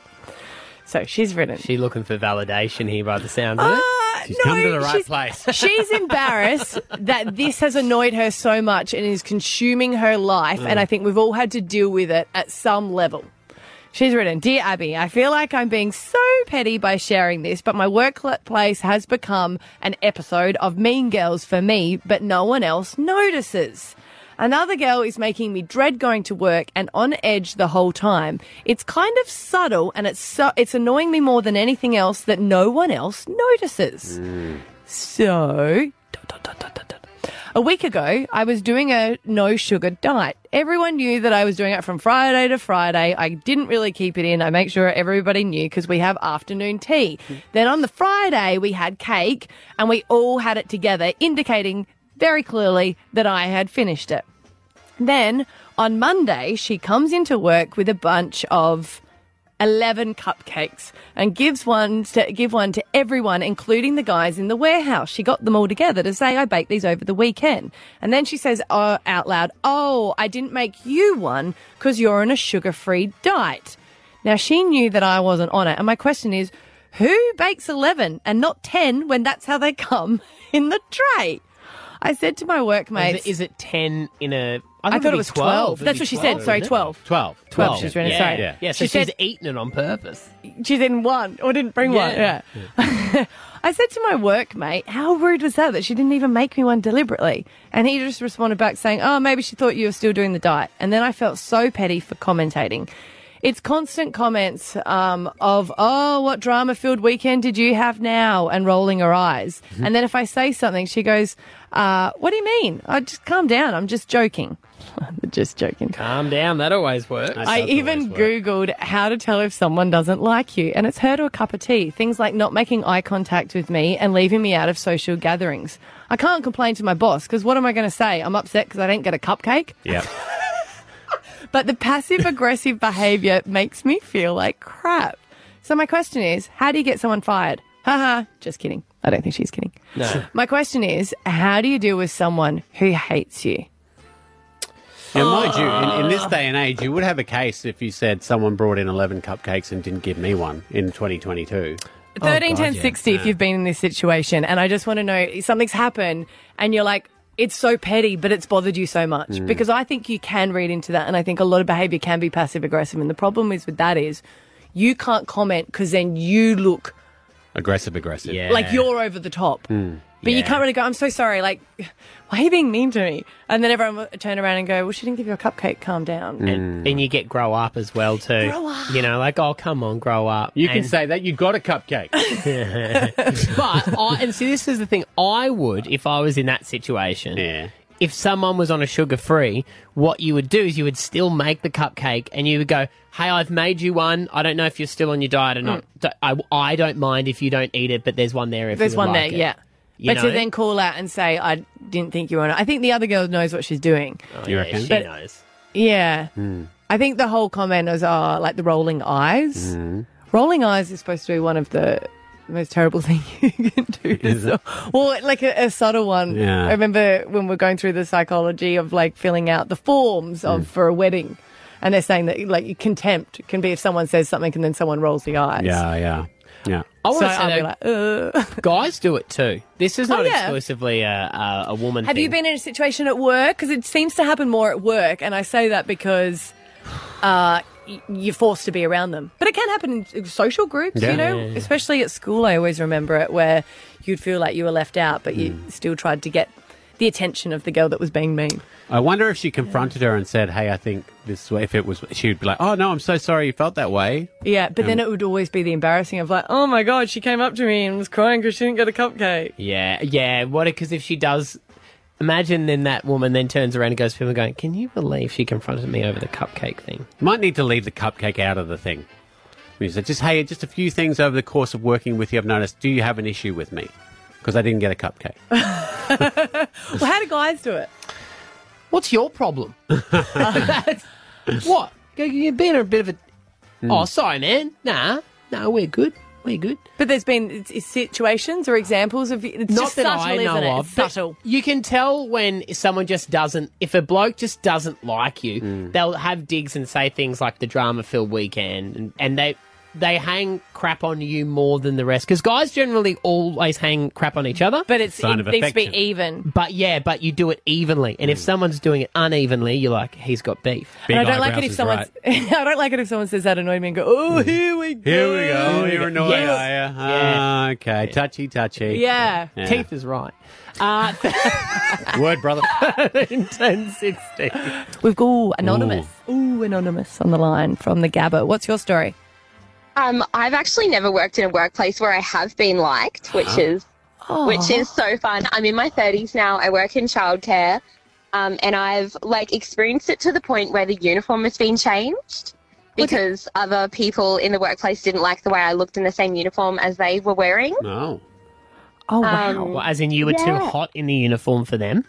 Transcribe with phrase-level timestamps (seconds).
[0.85, 1.57] So she's written.
[1.57, 3.83] She looking for validation here by the sound of it.
[4.27, 5.45] She's no, come to the right she's- place.
[5.51, 10.59] She's embarrassed that this has annoyed her so much and is consuming her life.
[10.59, 10.81] And Mm.
[10.81, 13.23] I think we've all had to deal with it at some level.
[13.91, 17.75] She's written, Dear Abby, I feel like I'm being so petty by sharing this, but
[17.75, 22.97] my workplace has become an episode of Mean Girls for me, but no one else
[22.97, 23.95] notices.
[24.37, 28.39] Another girl is making me dread going to work and on edge the whole time.
[28.65, 32.39] It's kind of subtle and it's so, it's annoying me more than anything else that
[32.39, 34.19] no one else notices.
[34.85, 35.91] So,
[37.55, 40.35] a week ago, I was doing a no sugar diet.
[40.51, 43.15] Everyone knew that I was doing it from Friday to Friday.
[43.17, 44.41] I didn't really keep it in.
[44.41, 47.17] I make sure everybody knew because we have afternoon tea.
[47.53, 51.87] Then on the Friday, we had cake and we all had it together, indicating
[52.17, 54.25] very clearly that I had finished it.
[54.99, 55.45] Then
[55.77, 59.01] on Monday, she comes into work with a bunch of
[59.59, 64.55] 11 cupcakes and gives one to give one to everyone including the guys in the
[64.55, 65.09] warehouse.
[65.09, 67.71] She got them all together to say i baked these over the weekend.
[68.01, 72.21] And then she says oh, out loud oh i didn't make you one because you're
[72.21, 73.77] on a sugar-free diet.
[74.25, 75.77] Now she knew that i wasn't on it.
[75.77, 76.51] And my question is
[76.93, 81.39] who bakes 11 and not 10 when that's how they come in the tray
[82.05, 84.61] i said to my workmate Is it, is it 10 in a.
[84.83, 85.79] I thought thought it was be 12.
[85.79, 86.41] That's be what she said.
[86.43, 86.67] Sorry, isn't it?
[86.67, 87.03] 12.
[87.05, 87.45] 12.
[87.49, 88.37] 12, she's really yeah, sorry.
[88.37, 88.71] Yeah, yeah.
[88.71, 90.29] so She she's said- eating it on purpose.
[90.43, 92.11] she didn't want or didn't bring one.
[92.11, 92.41] Yeah.
[92.77, 93.25] Yeah.
[93.63, 96.63] I said to my workmate, how rude was that that she didn't even make me
[96.63, 97.47] one deliberately?
[97.73, 100.39] And he just responded back saying, oh, maybe she thought you were still doing the
[100.39, 100.69] diet.
[100.79, 102.87] And then I felt so petty for commentating.
[103.45, 108.49] It's constant comments um, of, oh, what drama filled weekend did you have now?
[108.49, 109.61] And rolling her eyes.
[109.69, 109.85] Mm-hmm.
[109.85, 111.35] And then if I say something, she goes,
[111.71, 112.81] uh, what do you mean?
[112.87, 113.75] I just calm down.
[113.75, 114.57] I'm just joking.
[115.29, 115.89] just joking.
[115.89, 116.57] Calm down.
[116.57, 117.37] That always works.
[117.37, 121.25] I even Googled how to tell if someone doesn't like you, and it's her to
[121.25, 121.91] a cup of tea.
[121.91, 125.77] Things like not making eye contact with me and leaving me out of social gatherings.
[126.09, 128.21] I can't complain to my boss because what am I going to say?
[128.21, 129.73] I'm upset because I didn't get a cupcake.
[129.83, 130.03] Yeah.
[131.51, 135.17] But the passive aggressive behavior makes me feel like crap.
[135.61, 137.61] So my question is, how do you get someone fired?
[137.83, 138.83] Haha, just kidding.
[139.03, 139.71] I don't think she's kidding.
[139.95, 140.23] No.
[140.33, 143.65] My question is, how do you deal with someone who hates you?
[145.13, 147.81] Now, mind you, in, in this day and age, you would have a case if
[147.81, 151.77] you said someone brought in 11 cupcakes and didn't give me one in 2022.
[152.21, 153.13] Thirteen oh, ten sixty.
[153.13, 156.27] If you've been in this situation, and I just want to know something's happened,
[156.57, 159.47] and you're like, it's so petty, but it's bothered you so much Mm.
[159.47, 161.99] because I think you can read into that, and I think a lot of behaviour
[161.99, 164.21] can be passive aggressive, and the problem is with that is
[164.73, 166.93] you can't comment because then you look
[167.57, 168.33] Aggressive, aggressive.
[168.33, 168.51] Yeah.
[168.51, 169.67] like you're over the top.
[170.25, 171.61] But you can't really go, I'm so sorry, like,
[172.29, 173.23] why are you being mean to me?
[173.47, 175.79] And then everyone will turn around and go, well, she didn't give you a cupcake,
[175.79, 176.47] calm down.
[176.47, 176.91] And, mm.
[176.91, 178.49] and you get grow up as well too.
[178.49, 178.89] Grow up.
[178.91, 180.51] You know, like oh come on, grow up.
[180.55, 182.09] You can say that you got a cupcake.
[183.55, 185.05] but I, and see, this is the thing.
[185.17, 187.69] I would, if I was in that situation, yeah.
[187.99, 191.29] if someone was on a sugar free, what you would do is you would still
[191.29, 194.27] make the cupcake and you would go, "Hey, I've made you one.
[194.33, 195.83] I don't know if you're still on your diet or not.
[195.99, 196.11] Mm.
[196.23, 198.93] I, I don't mind if you don't eat it, but there's one there if There's
[198.93, 199.53] you would one like there, it." yeah.
[199.97, 202.55] You but to then call out and say, I didn't think you were on it.
[202.59, 204.19] I think the other girl knows what she's doing.
[204.35, 205.41] Oh, yeah, she But- knows.
[205.73, 206.27] Yeah.
[206.35, 206.63] Hmm.
[206.89, 209.73] I think the whole comment was, oh, like the rolling eyes.
[209.73, 210.01] Hmm.
[210.31, 212.01] Rolling eyes is supposed to be one of the
[212.47, 214.17] most terrible things you can do.
[214.17, 216.35] to some- Well, like a, a subtle one.
[216.35, 216.67] Yeah.
[216.67, 220.59] I remember when we're going through the psychology of like filling out the forms of
[220.59, 220.63] Hmm.
[220.65, 221.37] for a wedding.
[221.81, 224.99] And they're saying that like contempt can be if someone says something and then someone
[225.01, 225.63] rolls the eyes.
[225.65, 226.25] Yeah, yeah,
[226.65, 226.83] yeah.
[227.03, 228.61] I want So to say though, like, Ugh.
[228.61, 229.61] guys do it too.
[229.77, 230.41] This is Oh, not yeah.
[230.43, 232.05] exclusively a, a, a woman.
[232.05, 232.23] Have thing.
[232.23, 233.55] you been in a situation at work?
[233.57, 236.53] Because it seems to happen more at work, and I say that because
[237.21, 239.31] uh, y- you're forced to be around them.
[239.39, 241.11] But it can happen in social groups, Yeah.
[241.11, 241.57] you know, Yeah, yeah, yeah.
[241.57, 242.45] especially at school.
[242.45, 243.63] I always remember it where
[244.03, 245.71] you'd feel like you were left out, but you Mm.
[245.71, 246.49] still tried to get
[246.97, 248.61] the attention of the girl that was being mean.
[248.89, 251.85] I wonder if she confronted her and said, "Hey, I think this way." If it
[251.85, 254.69] was, she would be like, "Oh no, I'm so sorry you felt that way." Yeah,
[254.69, 257.19] but then Um, it would always be the embarrassing of like, oh my god, she
[257.21, 259.53] came up to me and was crying because she didn't get a cupcake.
[259.57, 260.43] Yeah, yeah.
[260.43, 260.65] What?
[260.65, 261.59] Because if she does,
[262.19, 265.31] imagine then that woman then turns around and goes to people going, "Can you believe
[265.31, 268.67] she confronted me over the cupcake thing?" Might need to leave the cupcake out of
[268.67, 269.05] the thing.
[269.79, 272.39] You said, "Just hey, just a few things over the course of working with you.
[272.39, 272.79] I've noticed.
[272.79, 273.89] Do you have an issue with me?
[274.45, 275.35] Because I didn't get a cupcake."
[277.01, 277.89] Well, how do guys do it?
[278.91, 279.73] What's your problem?
[281.63, 281.91] what?
[282.15, 283.15] You've been a bit of a.
[283.81, 283.91] Hmm.
[283.91, 284.71] Oh, sorry, man.
[284.83, 286.13] Nah, no, we're good.
[286.43, 286.77] We're good.
[286.99, 290.35] But there's been it's, it's situations or examples of it's Not just that subtle, I
[290.37, 290.69] know isn't it?
[290.69, 290.85] of.
[290.85, 291.37] It's but subtle.
[291.43, 293.71] You can tell when someone just doesn't.
[293.79, 295.91] If a bloke just doesn't like you, Hmm.
[295.91, 299.55] they'll have digs and say things like the drama-filled weekend, and, and they
[299.97, 304.35] they hang crap on you more than the rest because guys generally always hang crap
[304.37, 304.83] on each other.
[304.87, 305.93] But it's Sign it of needs to be affection.
[305.95, 306.51] even.
[306.53, 310.15] But yeah, but you do it evenly, and if someone's doing it unevenly, you're like,
[310.15, 310.93] he's got beef.
[311.07, 311.97] Big and I don't like it if is someone.
[311.97, 312.09] right.
[312.25, 314.95] I don't like it if someone says that annoyed me and go, "Oh, here we
[314.95, 315.85] go." Here we go.
[315.85, 316.49] You're annoyed, Yes.
[316.49, 316.95] are you?
[316.99, 318.07] Ah, okay.
[318.11, 318.95] Touchy, touchy.
[318.99, 319.47] Yeah.
[319.55, 319.65] Yeah.
[319.65, 320.33] Teeth is right.
[320.77, 321.13] Uh,
[322.19, 322.61] Word, brother.
[323.29, 324.51] in 1060.
[325.01, 326.05] We've got ooh, anonymous.
[326.29, 326.63] Ooh.
[326.63, 328.45] anonymous on the line from the Gabba.
[328.45, 329.15] What's your story?
[329.95, 333.59] Um, I've actually never worked in a workplace where I have been liked, which Oh.
[333.59, 333.85] is
[334.47, 335.47] which is so fun.
[335.51, 336.57] I'm in my 30s now.
[336.57, 337.79] I work in childcare,
[338.33, 342.53] um, and I've like experienced it to the point where the uniform has been changed
[342.95, 346.33] because other people in the workplace didn't like the way I looked in the same
[346.33, 347.75] uniform as they were wearing.
[347.83, 348.19] No.
[349.09, 349.65] Oh wow.
[349.65, 352.03] Well, as in, you were too hot in the uniform for them.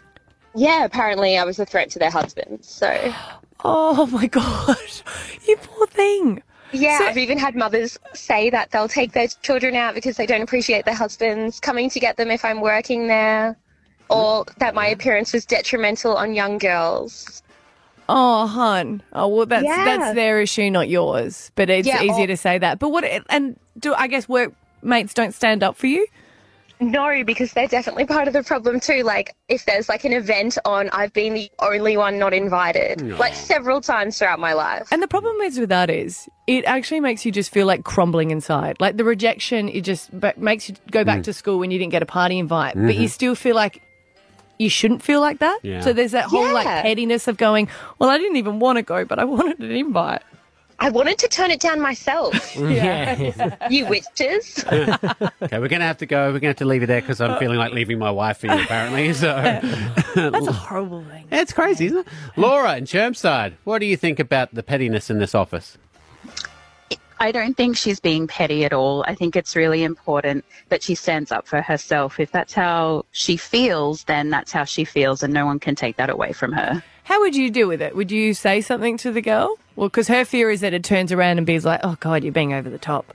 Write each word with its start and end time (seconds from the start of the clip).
Yeah, 0.55 0.85
apparently 0.85 1.37
I 1.37 1.43
was 1.43 1.59
a 1.59 1.65
threat 1.67 1.91
to 1.91 1.99
their 1.99 2.09
husbands. 2.09 2.67
So 2.67 3.13
Oh 3.63 4.07
my 4.07 4.25
gosh, 4.39 5.03
you 5.47 5.55
poor 5.57 5.85
thing. 5.87 6.41
Yeah, 6.71 6.99
I've 7.03 7.17
even 7.17 7.37
had 7.37 7.55
mothers 7.55 7.97
say 8.13 8.49
that 8.49 8.71
they'll 8.71 8.89
take 8.89 9.13
their 9.13 9.27
children 9.27 9.75
out 9.75 9.95
because 9.95 10.17
they 10.17 10.25
don't 10.25 10.41
appreciate 10.41 10.85
their 10.85 10.95
husbands 10.95 11.59
coming 11.59 11.89
to 11.91 11.99
get 11.99 12.17
them 12.17 12.29
if 12.29 12.43
I'm 12.43 12.59
working 12.61 13.07
there, 13.07 13.55
or 14.09 14.45
that 14.59 14.75
my 14.75 14.87
appearance 14.87 15.33
was 15.33 15.45
detrimental 15.45 16.15
on 16.15 16.33
young 16.33 16.57
girls. 16.57 17.41
Oh, 18.09 18.47
hun. 18.47 19.01
Oh, 19.13 19.27
well, 19.27 19.45
that's 19.45 19.65
Yeah. 19.65 19.83
that's 19.83 20.15
their 20.15 20.41
issue, 20.41 20.69
not 20.69 20.87
yours. 20.89 21.51
But 21.55 21.69
it's 21.69 21.87
Yeah, 21.87 22.01
easier 22.03 22.23
oh. 22.23 22.27
to 22.27 22.37
say 22.37 22.57
that. 22.57 22.79
But 22.79 22.89
what? 22.89 23.03
And 23.29 23.57
do 23.79 23.93
I 23.93 24.07
guess 24.07 24.29
workmates 24.29 25.13
don't 25.13 25.33
stand 25.33 25.63
up 25.63 25.75
for 25.75 25.87
you? 25.87 26.05
No, 26.79 27.23
because 27.25 27.53
they're 27.53 27.67
definitely 27.67 28.05
part 28.05 28.27
of 28.27 28.33
the 28.33 28.43
problem 28.43 28.79
too. 28.79 29.01
Like, 29.03 29.33
if 29.49 29.65
there's 29.65 29.89
like 29.89 30.03
an 30.05 30.13
event 30.13 30.57
on, 30.63 30.89
I've 30.89 31.11
been 31.11 31.33
the 31.33 31.49
only 31.59 31.97
one 31.97 32.19
not 32.19 32.33
invited, 32.33 33.01
No. 33.01 33.17
like 33.17 33.33
several 33.33 33.81
times 33.81 34.19
throughout 34.19 34.39
my 34.39 34.53
life. 34.53 34.87
And 34.91 35.01
the 35.01 35.07
problem 35.07 35.35
is 35.41 35.59
with 35.59 35.69
that 35.69 35.89
is 35.89 36.29
it 36.45 36.65
actually 36.65 36.99
makes 36.99 37.25
you 37.25 37.31
just 37.31 37.51
feel 37.51 37.65
like 37.65 37.83
crumbling 37.83 38.29
inside. 38.29 38.77
Like 38.79 38.97
the 38.97 39.03
rejection, 39.03 39.69
it 39.69 39.81
just 39.81 40.11
makes 40.37 40.69
you 40.69 40.75
go 40.91 41.03
back 41.03 41.19
Mm. 41.21 41.23
to 41.23 41.33
school 41.33 41.57
when 41.57 41.71
you 41.71 41.79
didn't 41.79 41.91
get 41.91 42.03
a 42.03 42.05
party 42.07 42.37
invite, 42.37 42.75
but 42.75 42.95
you 42.95 43.07
Mhm. 43.07 43.11
still 43.11 43.33
feel 43.35 43.55
like 43.55 43.81
you 44.59 44.69
shouldn't 44.69 45.01
feel 45.01 45.19
like 45.21 45.39
that. 45.39 45.59
Yeah. 45.63 45.81
So 45.81 45.93
there's 45.93 46.11
that 46.11 46.25
whole 46.25 46.51
like 46.53 46.65
Yeah. 46.65 46.81
pettiness 46.83 47.27
of 47.27 47.37
going, 47.37 47.69
well, 47.99 48.09
I 48.09 48.17
didn't 48.19 48.37
even 48.37 48.59
want 48.59 48.77
to 48.77 48.83
go, 48.83 49.03
but 49.03 49.17
I 49.19 49.23
wanted 49.23 49.59
an 49.59 49.71
invite. 49.71 50.21
I 50.79 50.89
wanted 50.89 51.17
to 51.19 51.27
turn 51.27 51.51
it 51.51 51.59
down 51.59 51.79
myself. 51.79 52.55
Yeah. 52.67 53.67
you 53.69 53.85
witches. 53.87 54.63
Okay, 55.41 55.59
we're 55.59 55.67
going 55.67 55.79
to 55.79 55.85
have 55.85 55.97
to 55.99 56.05
go. 56.05 56.25
We're 56.27 56.31
going 56.39 56.41
to 56.41 56.47
have 56.47 56.55
to 56.57 56.65
leave 56.65 56.83
it 56.83 56.87
there 56.87 57.01
because 57.01 57.21
I'm 57.21 57.37
feeling 57.39 57.57
like 57.57 57.71
leaving 57.71 57.97
my 57.99 58.11
wife 58.11 58.39
for 58.39 58.47
you, 58.47 58.53
apparently. 58.61 59.13
So 59.13 59.33
That's 60.15 60.47
a 60.47 60.51
horrible 60.51 61.03
thing. 61.05 61.27
It's 61.31 61.53
crazy, 61.53 61.85
isn't 61.87 61.99
it? 61.99 62.07
Laura 62.35 62.75
in 62.77 62.85
Chermside, 62.85 63.53
what 63.63 63.79
do 63.79 63.85
you 63.85 63.95
think 63.95 64.19
about 64.19 64.53
the 64.53 64.63
pettiness 64.63 65.09
in 65.09 65.19
this 65.19 65.33
office? 65.33 65.77
I 67.19 67.31
don't 67.31 67.55
think 67.55 67.77
she's 67.77 67.99
being 67.99 68.27
petty 68.27 68.63
at 68.65 68.73
all. 68.73 69.03
I 69.07 69.15
think 69.15 69.35
it's 69.35 69.55
really 69.55 69.83
important 69.83 70.45
that 70.69 70.83
she 70.83 70.93
stands 70.95 71.31
up 71.31 71.47
for 71.47 71.61
herself. 71.61 72.19
If 72.19 72.31
that's 72.31 72.53
how 72.53 73.05
she 73.11 73.37
feels, 73.37 74.03
then 74.03 74.29
that's 74.29 74.51
how 74.51 74.65
she 74.65 74.85
feels, 74.85 75.23
and 75.23 75.33
no 75.33 75.45
one 75.45 75.59
can 75.59 75.75
take 75.75 75.97
that 75.97 76.09
away 76.11 76.31
from 76.33 76.51
her. 76.51 76.83
How 77.07 77.21
would 77.21 77.37
you 77.37 77.49
deal 77.49 77.69
with 77.69 77.81
it? 77.81 77.95
Would 77.95 78.11
you 78.11 78.33
say 78.33 78.59
something 78.59 78.97
to 78.97 79.13
the 79.13 79.21
girl? 79.21 79.55
Well, 79.77 79.87
because 79.87 80.09
her 80.09 80.25
fear 80.25 80.49
is 80.49 80.59
that 80.59 80.73
it 80.73 80.83
turns 80.83 81.13
around 81.13 81.37
and 81.37 81.47
be 81.47 81.57
like, 81.57 81.79
oh, 81.81 81.95
God, 82.01 82.21
you're 82.21 82.33
being 82.33 82.51
over 82.51 82.69
the 82.69 82.77
top. 82.77 83.13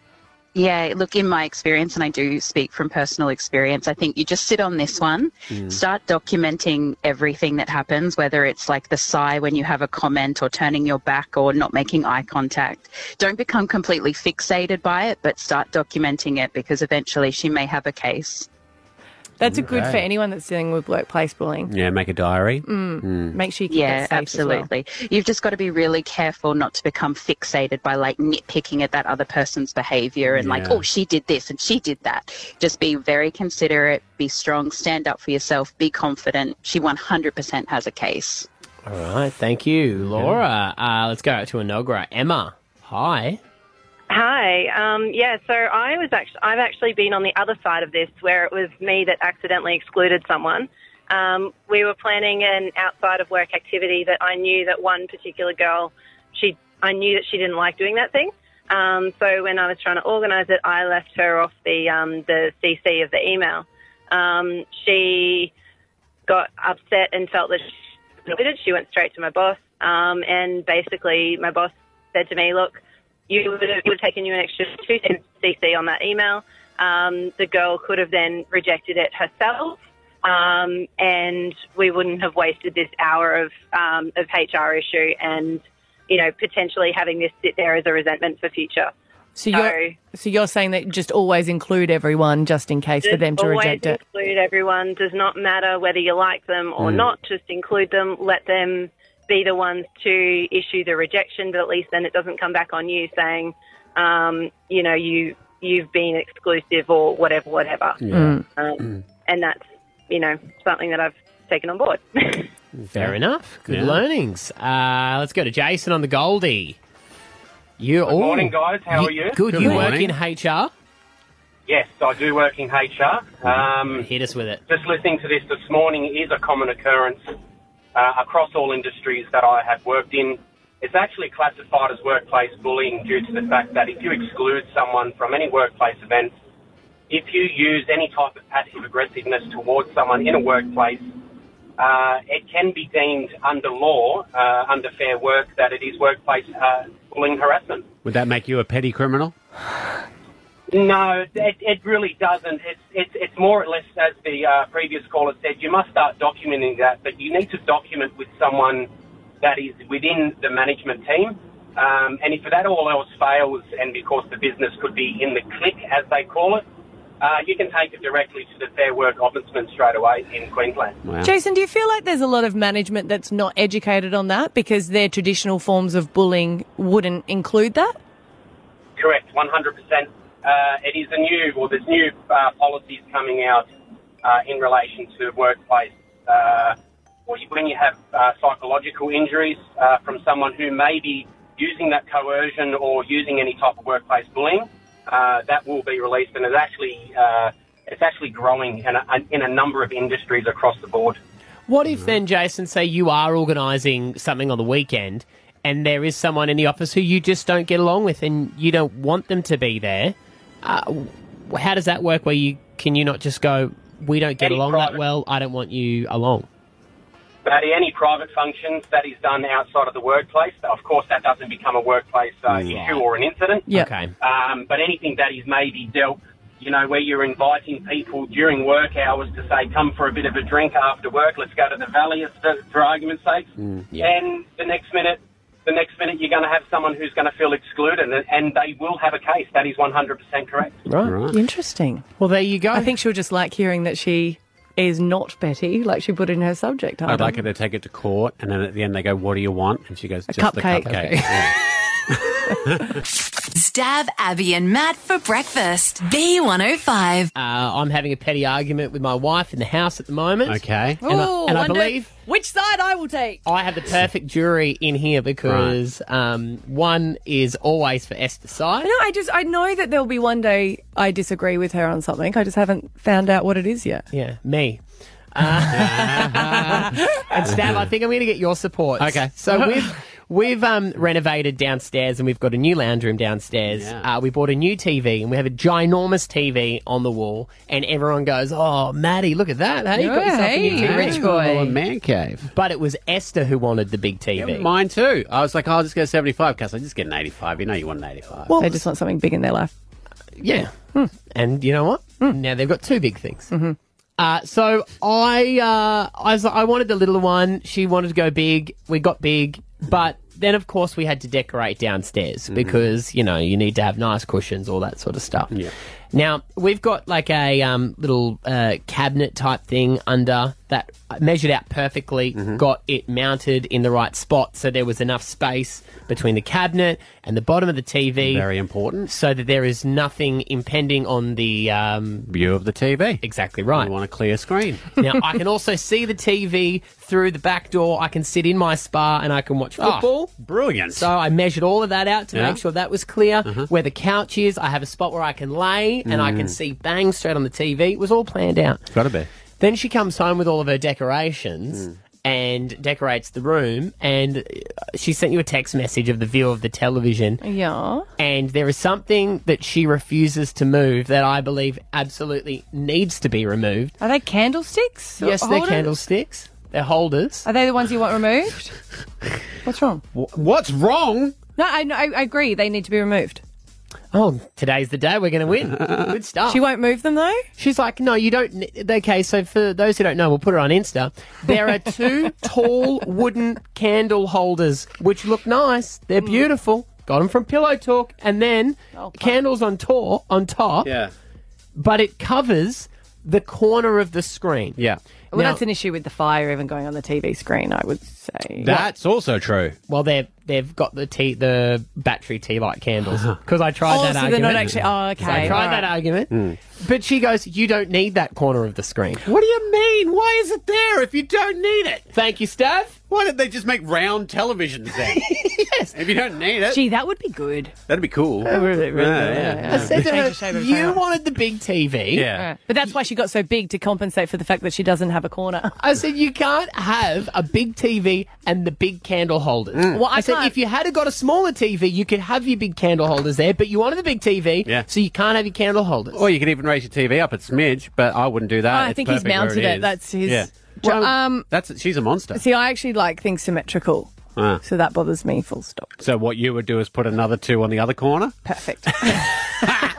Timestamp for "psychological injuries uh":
188.41-189.99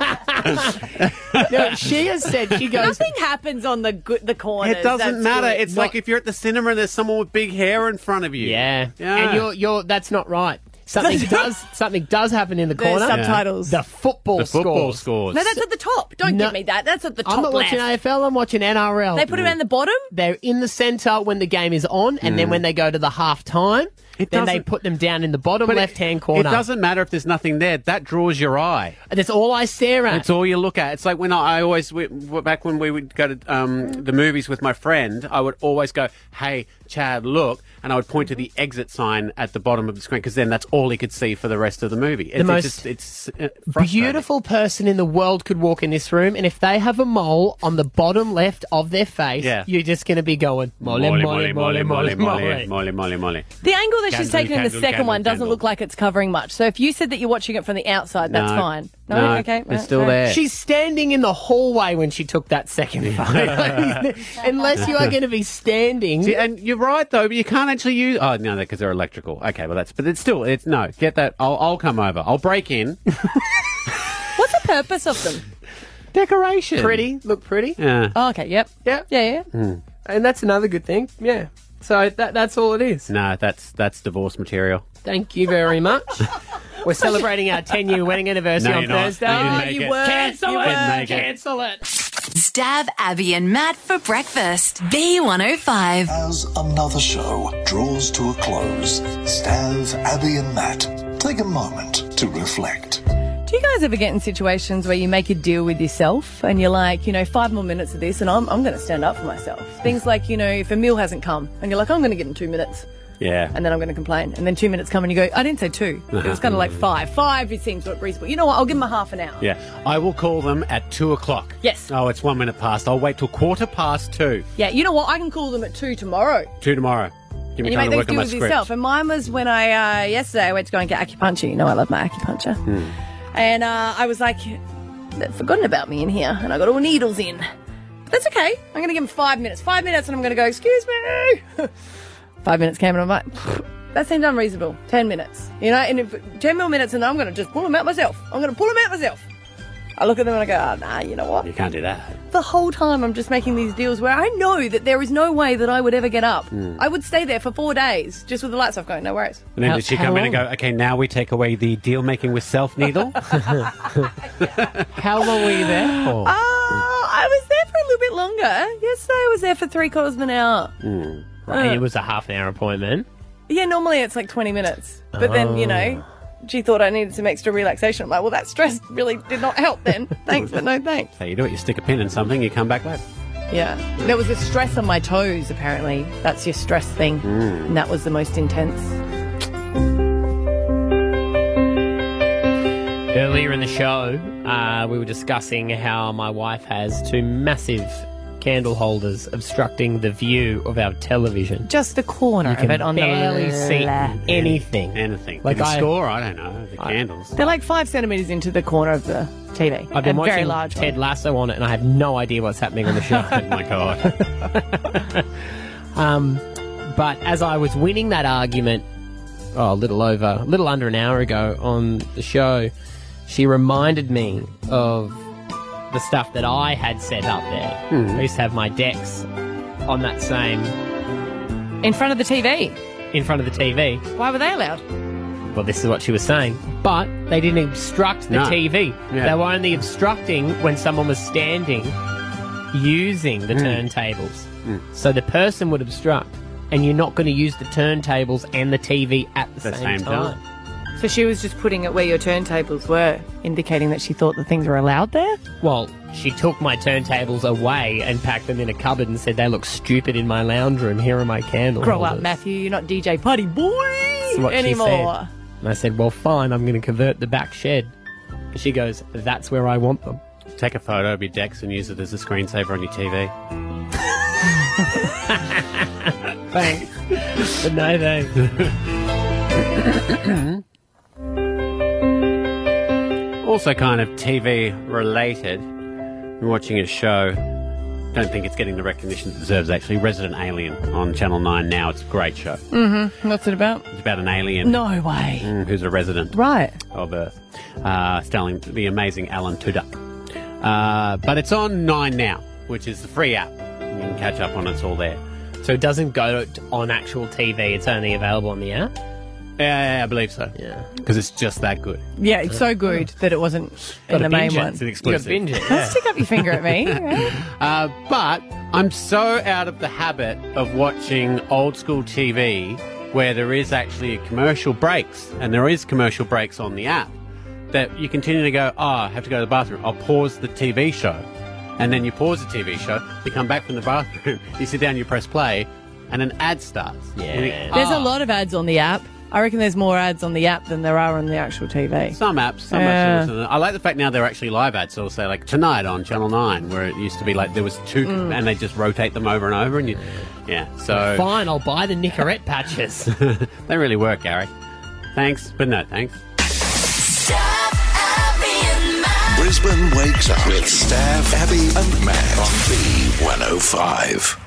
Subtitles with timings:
[1.51, 2.99] no, she has said she goes.
[2.99, 4.77] Nothing happens on the good the corners.
[4.77, 5.47] It doesn't That's matter.
[5.47, 5.61] good.
[5.61, 8.25] It's like if you're at the cinema and there's someone with big hair in front
[8.25, 8.47] of you.
[8.47, 8.89] Yeah.
[8.97, 9.15] Yeah.
[9.17, 10.59] And you're you're that's not right.
[10.85, 13.07] Something does something does happen in the There's corner.
[13.23, 13.71] subtitles.
[13.71, 14.99] The football The football scores.
[14.99, 15.35] scores.
[15.35, 16.13] No, that's at the top.
[16.17, 16.45] Don't No.
[16.47, 16.83] give me that.
[16.85, 17.71] That's at the top I'm not left.
[17.71, 18.27] watching AFL.
[18.27, 19.15] I'm watching NRL.
[19.15, 19.93] They put it around the bottom.
[20.11, 22.51] They're in the centre when the game is on, and then Mm.
[22.51, 23.87] when they go to the half time,
[24.17, 26.49] then they put them down in the bottom But it- left hand corner.
[26.49, 27.77] It doesn't matter if there's nothing there.
[27.77, 28.95] That draws your eye.
[29.09, 30.15] That's all I stare at.
[30.17, 30.93] It's all you look at.
[30.93, 34.11] It's like when I, I always, we, back when we would go to um, the
[34.13, 37.61] movies with my friend, I would always go, hey, Chad, look.
[37.83, 40.35] And I would point to the exit sign at the bottom of the screen because
[40.35, 42.31] then that's all he could see for the rest of the movie.
[42.31, 43.81] It's, most it's, just, it's uh.
[43.83, 47.05] Beautiful person in the world could walk in this room, and if they have a
[47.05, 49.65] mole on the bottom left of their face, Yeah.
[49.67, 52.65] you're just going to be going mole, mole, mole, mole, mole, mole.
[52.67, 53.43] molly, molly, molly.
[53.63, 55.95] The angle that she's Candle, taken in the second candle, one doesn't look like it's
[55.95, 56.51] covering much.
[56.53, 58.57] So if you said that you're watching it from the outside, that's No.
[58.57, 58.89] fine.
[59.09, 60.07] No, No, okay, it's right, still right.
[60.07, 60.33] there.
[60.33, 64.13] She's standing in the hallway when she took that second photo.
[64.45, 66.23] Unless you are going to be standing.
[66.23, 68.17] See, and you're right though, but you can't actually use.
[68.21, 69.41] Oh no, because they're electrical.
[69.43, 69.91] Okay, well that's.
[69.91, 70.45] But it's still.
[70.45, 70.89] It's no.
[70.99, 71.35] Get that.
[71.39, 72.23] I'll, I'll come over.
[72.25, 72.97] I'll break in.
[73.03, 75.41] What's the purpose of them?
[76.13, 76.81] Decoration.
[76.81, 77.75] Pretty, look pretty.
[77.77, 78.11] Yeah.
[78.15, 78.69] Oh, okay, yep.
[78.85, 79.07] Yep.
[79.09, 79.43] Yeah, yeah.
[79.43, 79.73] Hmm.
[80.05, 81.09] And that's another good thing.
[81.19, 81.47] Yeah.
[81.81, 83.09] So that that's all it is.
[83.09, 84.85] No, that's that's divorce material.
[84.95, 86.03] Thank you very much.
[86.85, 89.03] We're celebrating our 10 year wedding anniversary No, on you're not.
[89.05, 89.31] Thursday.
[89.31, 89.89] You didn't oh, make you it.
[89.89, 90.05] were.
[90.05, 90.67] Cancel you it.
[90.67, 90.87] were.
[90.87, 91.23] make it.
[91.23, 91.81] Cancel it.
[91.81, 94.77] Stav Abby and Matt for breakfast.
[94.83, 96.07] B105.
[96.09, 102.27] As another show draws to a close, Stav, Abby, and Matt take a moment to
[102.27, 103.03] reflect.
[103.05, 106.59] Do you guys ever get in situations where you make a deal with yourself and
[106.59, 109.05] you're like, you know, five more minutes of this and I'm, I'm going to stand
[109.05, 109.61] up for myself?
[109.83, 112.17] Things like, you know, if a meal hasn't come and you're like, I'm going to
[112.17, 112.85] get in two minutes
[113.23, 113.51] Yeah.
[113.53, 114.33] and then I'm going to complain.
[114.35, 116.53] And then two minutes come and you go, I didn't say 2 It was kind
[116.53, 117.13] of like five.
[117.13, 118.27] Five, it seems like reasonable.
[118.27, 118.57] You know what?
[118.57, 119.35] I'll give them a half an hour.
[119.41, 119.57] Yeah.
[119.85, 121.55] I will call them at two o'clock.
[121.61, 121.89] Yes.
[121.91, 122.87] Oh, it's one minute past.
[122.87, 124.43] I'll wait till quarter past two.
[124.57, 125.09] Yeah, you know what?
[125.09, 126.45] I can call them at two tomorrow.
[126.61, 127.09] Two tomorrow.
[127.55, 128.43] Give me and you time make to those work on my deals script.
[128.43, 128.69] yourself.
[128.71, 131.49] And mine was when I, uh, yesterday, I went to go and get acupuncture.
[131.49, 132.55] You know, I love my acupuncture.
[132.55, 132.89] Hmm.
[133.35, 134.37] And uh, I was like,
[135.17, 137.43] they've forgotten about me in here, and I got all needles in.
[138.09, 138.55] That's okay.
[138.67, 139.61] I'm going to give them five minutes.
[139.61, 141.41] Five minutes, and I'm going to go, excuse me.
[142.43, 143.25] five minutes came, and I'm like,
[143.93, 144.75] that seems unreasonable.
[144.87, 145.49] Ten minutes.
[145.61, 147.85] You know, and if ten more minutes, and I'm going to just pull them out
[147.85, 148.17] myself.
[148.25, 149.21] I'm going to pull them out myself.
[149.95, 151.45] I look at them and I go, oh, nah, you know what?
[151.45, 152.01] You can't do that.
[152.31, 155.31] The whole time I'm just making these deals where I know that there is no
[155.31, 156.45] way that I would ever get up.
[156.47, 156.77] Mm.
[156.79, 159.43] I would stay there for four days just with the lights off going, no worries.
[159.55, 160.45] And then How- did she how come in and long?
[160.45, 163.11] go, okay, now we take away the deal making with self needle?
[164.95, 166.25] How long were you there for?
[166.27, 168.85] Oh, I was there for a little bit longer.
[168.85, 170.73] Yesterday I was there for three quarters of an hour.
[170.81, 171.23] Mm.
[171.45, 173.07] Right, it was a half an hour appointment.
[173.49, 175.01] Yeah, normally it's like 20 minutes.
[175.11, 176.03] But then, you know,
[176.47, 178.05] she thought I needed some extra relaxation.
[178.05, 180.07] I'm like, well, that stress really did not help then.
[180.25, 181.17] thanks, but no thanks.
[181.17, 183.03] So you do it, you stick a pin in something, you come back later.
[183.51, 183.75] Yeah.
[184.05, 186.03] There was a stress on my toes, apparently.
[186.23, 187.19] That's your stress thing.
[187.19, 187.65] Mm.
[187.67, 188.81] And that was the most intense.
[193.15, 197.87] Earlier in the show, uh, we were discussing how my wife has two massive
[198.43, 201.65] candle holders obstructing the view of our television.
[201.69, 204.19] Just the corner You of can it on barely the see left.
[204.27, 204.91] anything.
[204.97, 205.39] Anything.
[205.43, 206.07] Like Did you I- score?
[206.09, 206.65] I don't know.
[206.71, 207.29] The candles.
[207.31, 209.87] They're like five centimetres into the corner of the TV.
[209.95, 210.99] I've been a watching very large Ted one.
[211.01, 213.23] Lasso on it, and I have no idea what's happening on the show.
[213.31, 215.25] oh my god!
[215.95, 216.35] um,
[216.97, 218.83] but as I was winning that argument,
[219.55, 222.69] oh, a little over, a little under an hour ago on the show,
[223.27, 225.11] she reminded me of
[225.93, 227.69] the stuff that I had set up there.
[227.89, 228.17] Hmm.
[228.17, 229.23] I used to have my decks
[229.87, 230.63] on that same
[231.83, 232.71] In front of the TV.
[233.13, 233.97] in front of the TV.
[234.17, 234.81] Why were they allowed?
[235.55, 236.57] Well, this is what she was saying.
[236.81, 238.45] But they didn't obstruct the No.
[238.45, 238.93] TV.
[239.13, 239.27] Yeah.
[239.29, 241.85] They were only obstructing when someone was standing
[242.73, 243.89] using the Mm.
[243.91, 244.45] turntables.
[244.93, 246.33] So the person would obstruct,
[246.71, 249.99] and you're not going to use the turntables and the TV at the, The same,
[249.99, 250.33] same time.
[250.33, 250.39] time.
[251.03, 254.45] So she was just putting it where your turntables were, indicating that she thought the
[254.45, 255.35] things were allowed there?
[255.61, 259.49] Well, she took my turntables away and packed them in a cupboard and said they
[259.49, 260.97] look stupid in my lounge room.
[260.97, 261.83] Here are my candles.
[261.83, 262.53] Grow up, Matthew.
[262.53, 263.69] You're not DJ Putty Boy
[264.37, 264.87] what she anymore.
[264.87, 265.27] said.
[265.59, 267.85] And I said, well, fine, I'm going to convert the back shed.
[268.29, 270.21] And she goes, that's where I want them.
[270.55, 273.29] Take a photo of your decks and use it as a screensaver on your TV.
[276.53, 277.63] Thanks.
[277.63, 278.33] but no thanks.
[283.53, 285.59] also, kind of TV related.
[285.59, 287.33] I'm watching a show.
[288.15, 289.69] Don't think it's getting the recognition it deserves.
[289.69, 291.89] Actually, Resident Alien on Channel Nine now.
[291.91, 292.55] It's a great show.
[292.55, 293.29] Mm-hmm.
[293.29, 293.85] What's it about?
[293.85, 294.71] It's about an alien.
[294.71, 295.39] No way.
[295.43, 296.73] Mm, who's a resident Right.
[296.89, 297.39] of Earth,
[297.83, 299.85] uh, starring the amazing Alan Tudyk.
[300.63, 303.51] Uh, but it's on Nine now, which is the free app.
[303.51, 304.71] You can catch up on it.
[304.71, 305.19] It's all there.
[305.61, 308.97] So it doesn't go on actual TV, it's only available on the app?
[309.59, 310.51] Yeah, yeah, I believe so.
[310.57, 310.83] Yeah.
[310.95, 312.01] Because it's just that good.
[312.17, 314.57] Yeah, it's so good that it wasn't in the main it.
[314.57, 314.67] one.
[314.69, 315.27] It's an exclusive.
[315.27, 316.83] binge it, Don't stick up your finger at me.
[317.59, 318.41] Uh, but
[318.73, 322.77] I'm so out of the habit of watching old school TV
[323.13, 327.09] where there is actually commercial breaks, and there is commercial breaks on the app,
[327.69, 329.85] that you continue to go, oh, I have to go to the bathroom.
[329.85, 331.23] I'll pause the TV show.
[331.79, 334.81] And then you pause the TV show, you come back from the bathroom, you sit
[334.81, 335.67] down, you press play,
[336.11, 337.07] and an ad starts.
[337.15, 337.73] Yeah.
[337.73, 339.01] There's a lot of ads on the app.
[339.33, 342.13] I reckon there's more ads on the app than there are on the actual TV.
[342.13, 343.25] Some apps, some Yeah.
[343.25, 343.47] apps.
[343.49, 344.93] I like the fact now they're actually live ads.
[344.93, 347.63] So it'll say like tonight on Channel Nine, where it used to be like there
[347.63, 348.31] was two, Mm.
[348.33, 349.97] and they just rotate them over and over, and you,
[350.47, 350.67] yeah.
[350.77, 353.05] So Fine, I'll buy the Nicorette patches.
[353.67, 354.47] they really work, Gary.
[355.15, 356.13] Thanks, but no thanks.
[359.37, 364.39] Brisbane wakes up with Stav, Abby, and Matt on B105.